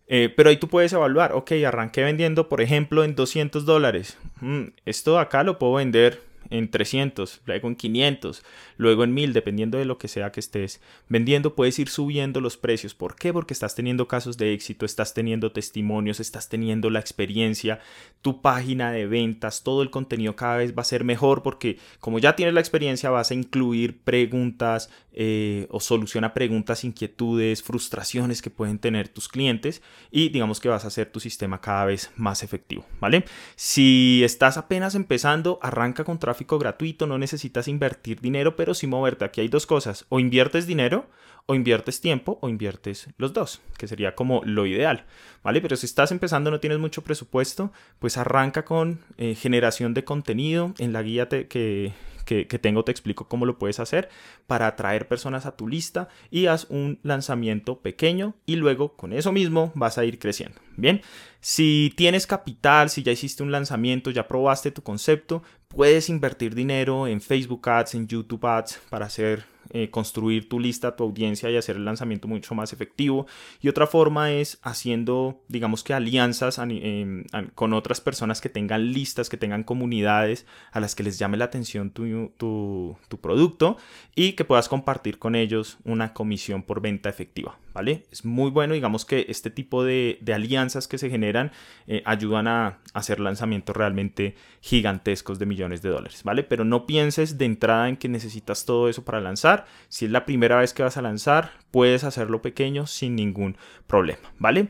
Eh, 0.10 0.34
pero 0.36 0.50
ahí 0.50 0.58
tú 0.58 0.70
puedes 0.70 0.94
evaluar, 0.94 1.34
ok, 1.34 1.52
arranqué 1.66 2.02
vendiendo, 2.04 2.48
por 2.48 2.62
ejemplo, 2.62 3.04
en 3.04 3.16
200 3.16 3.66
dólares. 3.66 4.18
Mm, 4.40 4.68
esto 4.86 5.20
acá 5.20 5.44
lo 5.44 5.60
puedo 5.60 5.74
vender 5.74 6.22
en 6.50 6.70
300, 6.70 7.42
luego 7.46 7.68
en 7.68 7.76
500, 7.76 8.44
luego 8.78 9.04
en 9.04 9.14
1000, 9.14 9.34
dependiendo 9.34 9.78
de 9.78 9.86
lo 9.86 9.98
que 9.98 10.08
sea 10.08 10.32
que 10.32 10.40
estés 10.40 10.82
vendiendo, 11.10 11.56
puedes 11.56 11.78
ir 11.80 11.90
subiendo 11.90 12.42
los 12.42 12.58
precios. 12.58 12.94
¿Por 12.94 13.16
qué? 13.16 13.34
Porque 13.34 13.54
estás 13.54 13.76
teniendo 13.76 14.08
casos 14.08 14.38
de 14.38 14.54
éxito, 14.54 14.86
estás 14.86 15.14
teniendo 15.14 15.52
testimonios, 15.52 16.20
estás 16.20 16.50
teniendo 16.50 16.90
la 16.90 17.00
experiencia, 17.00 17.80
tu 18.22 18.42
página 18.42 18.92
de 18.92 19.08
ventas, 19.08 19.64
todo 19.64 19.82
el 19.82 19.90
contenido 19.90 20.36
cada 20.36 20.58
vez 20.58 20.76
va 20.78 20.82
a 20.82 20.86
ser 20.86 21.04
mejor 21.04 21.44
porque 21.44 21.80
como 22.00 22.20
ya 22.20 22.36
tienes 22.36 22.54
la 22.54 22.62
experiencia 22.62 23.10
vas 23.10 23.32
a 23.32 23.36
incluir 23.36 24.00
preguntas 24.02 24.90
eh, 25.20 25.66
o 25.72 25.80
soluciona 25.80 26.36
preguntas, 26.36 26.84
inquietudes, 26.84 27.64
frustraciones 27.64 28.44
que 28.44 28.52
pueden 28.52 28.78
tener 28.78 29.10
tus 29.10 29.28
clientes 29.28 29.82
y 30.12 30.30
digamos 30.30 30.60
que 30.60 30.70
vas 30.70 30.86
a 30.86 30.90
hacer 30.90 31.10
tu 31.10 31.20
sistema 31.20 31.60
cada 31.60 31.86
vez 31.86 32.12
más 32.16 32.44
efectivo, 32.44 32.86
¿vale? 33.02 33.26
Si 33.56 34.22
estás 34.24 34.58
apenas 34.58 34.94
empezando, 34.94 35.58
arranca 35.64 36.04
con 36.04 36.20
tráfico 36.20 36.60
gratuito, 36.60 37.08
no 37.08 37.18
necesitas 37.18 37.68
invertir 37.68 38.22
dinero, 38.22 38.56
pero 38.56 38.76
sí 38.76 38.86
moverte. 38.86 39.26
Aquí 39.26 39.42
hay 39.42 39.48
dos 39.48 39.66
cosas, 39.66 40.06
o 40.10 40.20
inviertes 40.20 40.68
dinero 40.68 41.10
o 41.48 41.56
inviertes 41.56 42.00
tiempo 42.00 42.38
o 42.42 42.50
inviertes 42.50 43.08
los 43.18 43.34
dos, 43.34 43.62
que 43.78 43.88
sería 43.88 44.14
como 44.14 44.44
lo 44.44 44.68
ideal, 44.68 45.06
¿vale? 45.42 45.62
Pero 45.62 45.78
si 45.78 45.88
estás 45.88 46.12
empezando, 46.12 46.52
no 46.52 46.60
tienes 46.60 46.78
mucho 46.78 47.04
presupuesto, 47.04 47.72
pues 47.98 48.18
arranca 48.18 48.66
con 48.66 49.00
eh, 49.18 49.34
generación 49.34 49.96
de 49.96 50.04
contenido. 50.04 50.76
En 50.78 50.94
la 50.94 51.02
guía 51.02 51.28
que, 51.28 51.94
que, 52.28 52.46
tengo 52.60 52.84
te 52.84 52.92
explico 52.92 53.28
cómo 53.28 53.46
lo 53.46 53.58
puedes 53.58 53.80
hacer 53.80 54.10
para 54.46 54.68
atraer 54.68 55.08
personas 55.08 55.46
a 55.46 55.56
tu 55.56 55.68
lista 55.68 56.10
y 56.30 56.48
haz 56.48 56.68
un 56.70 57.00
lanzamiento 57.02 57.80
pequeño 57.80 58.36
y 58.46 58.58
luego 58.58 58.96
con 58.96 59.14
eso 59.14 59.32
mismo 59.32 59.72
vas 59.74 59.98
a 59.98 60.06
ir 60.06 60.20
creciendo. 60.20 60.60
Bien, 60.76 61.02
si 61.40 61.94
tienes 61.96 62.28
capital, 62.28 62.90
si 62.90 63.02
ya 63.02 63.12
hiciste 63.12 63.42
un 63.42 63.52
lanzamiento, 63.52 64.12
ya 64.12 64.28
probaste 64.28 64.72
tu 64.72 64.84
concepto, 64.84 65.42
puedes 65.70 66.10
invertir 66.10 66.54
dinero 66.54 67.08
en 67.08 67.22
Facebook 67.22 67.68
Ads, 67.68 67.96
en 67.96 68.08
YouTube 68.08 68.46
Ads 68.46 68.82
para 68.90 69.06
hacer 69.06 69.46
eh, 69.72 69.90
construir 69.90 70.48
tu 70.48 70.60
lista, 70.60 70.96
tu 70.96 71.04
audiencia 71.04 71.50
y 71.50 71.58
hacer 71.58 71.76
el 71.76 71.86
lanzamiento 71.86 72.28
mucho 72.28 72.56
más 72.56 72.74
efectivo. 72.74 73.28
Y 73.62 73.70
otra 73.70 73.88
forma 73.88 74.32
es 74.32 74.60
haciendo, 74.62 75.42
digamos 75.48 75.84
que 75.84 75.94
alianzas 75.94 76.60
em, 76.60 77.24
con 77.56 77.74
otras 77.74 78.02
personas 78.02 78.42
que 78.42 78.50
tengan 78.50 78.92
listas, 78.94 79.30
que 79.30 79.38
tengan 79.38 79.64
comunidades 79.64 80.46
a 80.72 80.80
las 80.80 80.96
que 80.96 81.04
les 81.04 81.20
llame 81.20 81.38
la 81.38 81.46
atención 81.46 81.92
tu, 81.92 82.98
producto 83.22 83.78
y 84.16 84.34
que 84.34 84.46
puedas 84.46 84.70
compartir 84.70 85.18
con 85.20 85.36
ellos 85.36 85.78
una 85.84 86.14
comisión 86.14 86.64
por 86.64 86.82
venta 86.82 87.10
efectiva. 87.10 87.58
¿Vale? 87.74 88.06
Es 88.12 88.26
muy 88.26 88.50
bueno, 88.50 88.74
digamos 88.74 89.06
que 89.06 89.28
este 89.30 89.52
tipo 89.52 89.84
de, 89.84 90.20
alianzas 90.34 90.88
que 90.88 90.98
se 90.98 91.12
generan 91.12 91.52
eh, 91.86 92.02
ayudan 92.06 92.48
a 92.48 92.80
hacer 92.94 93.20
lanzamientos 93.20 93.76
realmente 93.76 94.36
gigantescos 94.62 95.38
de 95.38 95.46
millones 95.46 95.84
de 95.84 95.90
dólares, 95.90 96.24
¿vale? 96.24 96.44
Pero 96.44 96.66
no 96.66 96.88
pienses 96.88 97.38
de 97.38 97.46
entrada 97.46 97.88
en 97.88 97.98
que 97.98 98.10
necesitas 98.10 98.66
todo 98.66 98.90
eso 98.90 99.06
para 99.06 99.22
lanzar 99.22 99.57
si 99.90 100.06
es 100.06 100.12
la 100.12 100.26
primera 100.26 100.60
vez 100.60 100.74
que 100.74 100.84
vas 100.84 100.98
a 100.98 101.02
lanzar, 101.02 101.52
puedes 101.72 102.04
hacerlo 102.04 102.42
pequeño 102.42 102.88
sin 102.88 103.16
ningún 103.16 103.58
problema, 103.88 104.32
¿vale? 104.38 104.70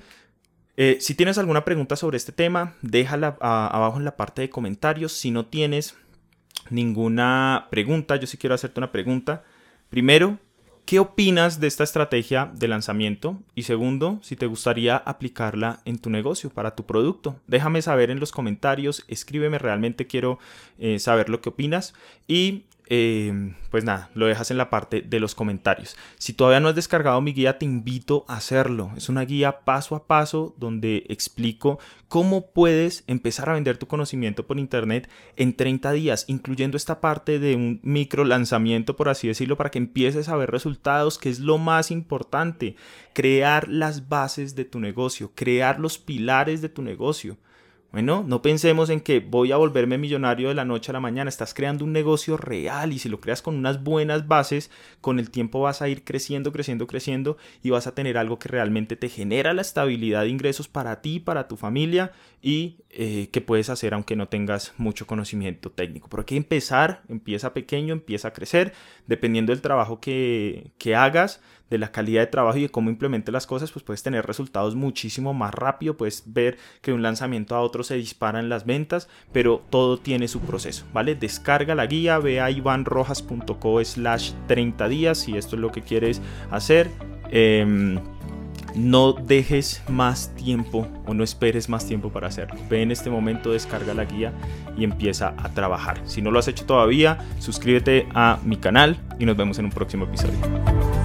Eh, 0.79 0.97
si 1.01 1.15
tienes 1.15 1.39
alguna 1.39 1.65
pregunta 1.65 1.95
sobre 1.95 2.17
este 2.17 2.31
tema, 2.31 2.75
déjala 2.83 3.35
abajo 3.41 3.97
en 3.97 4.05
la 4.05 4.15
parte 4.15 4.43
de 4.43 4.51
comentarios. 4.51 5.11
Si 5.11 5.31
no 5.31 5.47
tienes 5.47 5.97
ninguna 6.69 7.67
pregunta, 7.71 8.15
yo 8.15 8.27
sí 8.27 8.37
quiero 8.37 8.53
hacerte 8.53 8.79
una 8.79 8.91
pregunta. 8.91 9.43
Primero, 9.89 10.37
¿qué 10.85 10.99
opinas 10.99 11.59
de 11.59 11.65
esta 11.65 11.83
estrategia 11.83 12.51
de 12.53 12.67
lanzamiento? 12.67 13.39
Y 13.55 13.63
segundo, 13.63 14.19
si 14.21 14.35
te 14.35 14.45
gustaría 14.45 14.97
aplicarla 14.97 15.81
en 15.85 15.97
tu 15.97 16.11
negocio, 16.11 16.51
para 16.51 16.75
tu 16.75 16.85
producto. 16.85 17.39
Déjame 17.47 17.81
saber 17.81 18.11
en 18.11 18.19
los 18.19 18.31
comentarios, 18.31 19.03
escríbeme, 19.07 19.57
realmente 19.57 20.05
quiero 20.05 20.37
eh, 20.77 20.99
saber 20.99 21.29
lo 21.29 21.41
que 21.41 21.49
opinas. 21.49 21.95
Y 22.27 22.65
eh, 22.89 23.53
pues 23.69 23.83
nada, 23.83 24.09
lo 24.13 24.25
dejas 24.25 24.51
en 24.51 24.57
la 24.57 24.69
parte 24.69 25.01
de 25.01 25.19
los 25.19 25.35
comentarios. 25.35 25.97
Si 26.17 26.33
todavía 26.33 26.59
no 26.59 26.69
has 26.69 26.75
descargado 26.75 27.19
mi 27.21 27.33
guía, 27.33 27.57
te 27.57 27.65
invito 27.65 28.25
a 28.27 28.37
hacerlo. 28.37 28.91
Es 28.95 29.09
una 29.09 29.25
guía 29.25 29.59
paso 29.65 29.95
a 29.95 30.07
paso 30.07 30.55
donde 30.57 31.05
explico 31.09 31.79
cómo 32.07 32.51
puedes 32.51 33.03
empezar 33.07 33.49
a 33.49 33.53
vender 33.53 33.77
tu 33.77 33.87
conocimiento 33.87 34.47
por 34.47 34.59
internet 34.59 35.09
en 35.35 35.55
30 35.55 35.91
días, 35.91 36.25
incluyendo 36.27 36.77
esta 36.77 37.01
parte 37.01 37.39
de 37.39 37.55
un 37.55 37.79
micro 37.83 38.23
lanzamiento, 38.23 38.95
por 38.95 39.09
así 39.09 39.27
decirlo, 39.27 39.57
para 39.57 39.71
que 39.71 39.79
empieces 39.79 40.29
a 40.29 40.37
ver 40.37 40.49
resultados, 40.49 41.17
que 41.17 41.29
es 41.29 41.39
lo 41.39 41.57
más 41.57 41.91
importante. 41.91 42.75
Crear 43.13 43.67
las 43.67 44.07
bases 44.07 44.55
de 44.55 44.65
tu 44.65 44.79
negocio, 44.79 45.31
crear 45.35 45.79
los 45.79 45.97
pilares 45.97 46.61
de 46.61 46.69
tu 46.69 46.81
negocio. 46.81 47.37
Bueno, 47.97 48.23
no 48.27 48.43
pensemos 48.43 48.91
en 48.91 49.01
que 49.01 49.21
voy 49.21 49.51
a 49.51 49.57
volverme 49.57 49.97
millonario 49.97 50.49
de 50.49 50.53
la 50.53 50.65
noche 50.65 50.91
a 50.91 50.93
la 50.93 50.99
mañana. 50.99 51.29
Estás 51.29 51.55
creando 51.55 51.83
un 51.83 51.93
negocio 51.93 52.37
real 52.37 52.93
y 52.93 52.99
si 52.99 53.09
lo 53.09 53.19
creas 53.19 53.41
con 53.41 53.55
unas 53.55 53.83
buenas 53.83 54.27
bases, 54.27 54.69
con 55.01 55.17
el 55.17 55.31
tiempo 55.31 55.61
vas 55.61 55.81
a 55.81 55.89
ir 55.89 56.03
creciendo, 56.03 56.51
creciendo, 56.51 56.85
creciendo 56.85 57.37
y 57.63 57.71
vas 57.71 57.87
a 57.87 57.95
tener 57.95 58.19
algo 58.19 58.37
que 58.37 58.49
realmente 58.49 58.97
te 58.97 59.09
genera 59.09 59.55
la 59.55 59.63
estabilidad 59.63 60.21
de 60.21 60.29
ingresos 60.29 60.67
para 60.67 61.01
ti, 61.01 61.19
para 61.19 61.47
tu 61.47 61.57
familia 61.57 62.11
y 62.39 62.75
eh, 62.99 63.29
que 63.31 63.41
puedes 63.41 63.69
hacer 63.69 63.93
aunque 63.93 64.15
no 64.15 64.27
tengas 64.27 64.73
mucho 64.77 65.05
conocimiento 65.05 65.69
técnico. 65.69 66.09
Pero 66.09 66.21
hay 66.21 66.25
que 66.25 66.35
empezar, 66.35 67.03
empieza 67.09 67.53
pequeño, 67.53 67.93
empieza 67.93 68.29
a 68.29 68.33
crecer, 68.33 68.73
dependiendo 69.05 69.51
del 69.51 69.61
trabajo 69.61 69.99
que, 69.99 70.71
que 70.79 70.95
hagas 70.95 71.39
de 71.69 71.77
la 71.77 71.91
calidad 71.91 72.21
de 72.21 72.27
trabajo 72.27 72.57
y 72.57 72.63
de 72.63 72.69
cómo 72.69 72.89
implemente 72.89 73.31
las 73.31 73.45
cosas, 73.45 73.71
pues 73.71 73.85
puedes 73.85 74.01
tener 74.01 74.25
resultados 74.25 74.73
muchísimo 74.73 75.35
más 75.35 75.53
rápido, 75.53 75.95
puedes 75.95 76.23
ver 76.25 76.57
que 76.81 76.89
de 76.89 76.95
un 76.95 77.03
lanzamiento 77.03 77.55
a 77.55 77.61
otro 77.61 77.83
se 77.83 77.97
disparan 77.97 78.49
las 78.49 78.65
ventas, 78.65 79.09
pero 79.31 79.61
todo 79.69 79.99
tiene 79.99 80.27
su 80.27 80.39
proceso, 80.39 80.85
¿vale? 80.91 81.13
Descarga 81.13 81.75
la 81.75 81.85
guía, 81.85 82.17
ve 82.17 82.41
a 82.41 82.49
ivanrojas.co 82.49 83.85
slash 83.85 84.31
30 84.47 84.87
días 84.87 85.19
si 85.19 85.37
esto 85.37 85.55
es 85.55 85.61
lo 85.61 85.71
que 85.71 85.83
quieres 85.83 86.19
hacer. 86.49 86.89
Em, 87.29 87.99
no 88.77 89.13
dejes 89.13 89.81
más 89.89 90.33
tiempo 90.35 90.87
o 91.05 91.13
no 91.13 91.23
esperes 91.23 91.69
más 91.69 91.85
tiempo 91.85 92.09
para 92.09 92.27
hacerlo. 92.27 92.59
Ve 92.69 92.81
en 92.81 92.91
este 92.91 93.09
momento, 93.09 93.51
descarga 93.51 93.93
la 93.93 94.05
guía 94.05 94.33
y 94.77 94.83
empieza 94.83 95.33
a 95.37 95.49
trabajar. 95.49 96.01
Si 96.05 96.21
no 96.21 96.31
lo 96.31 96.39
has 96.39 96.47
hecho 96.47 96.65
todavía, 96.65 97.17
suscríbete 97.39 98.07
a 98.13 98.39
mi 98.43 98.57
canal 98.57 98.97
y 99.19 99.25
nos 99.25 99.35
vemos 99.35 99.59
en 99.59 99.65
un 99.65 99.71
próximo 99.71 100.05
episodio. 100.05 100.96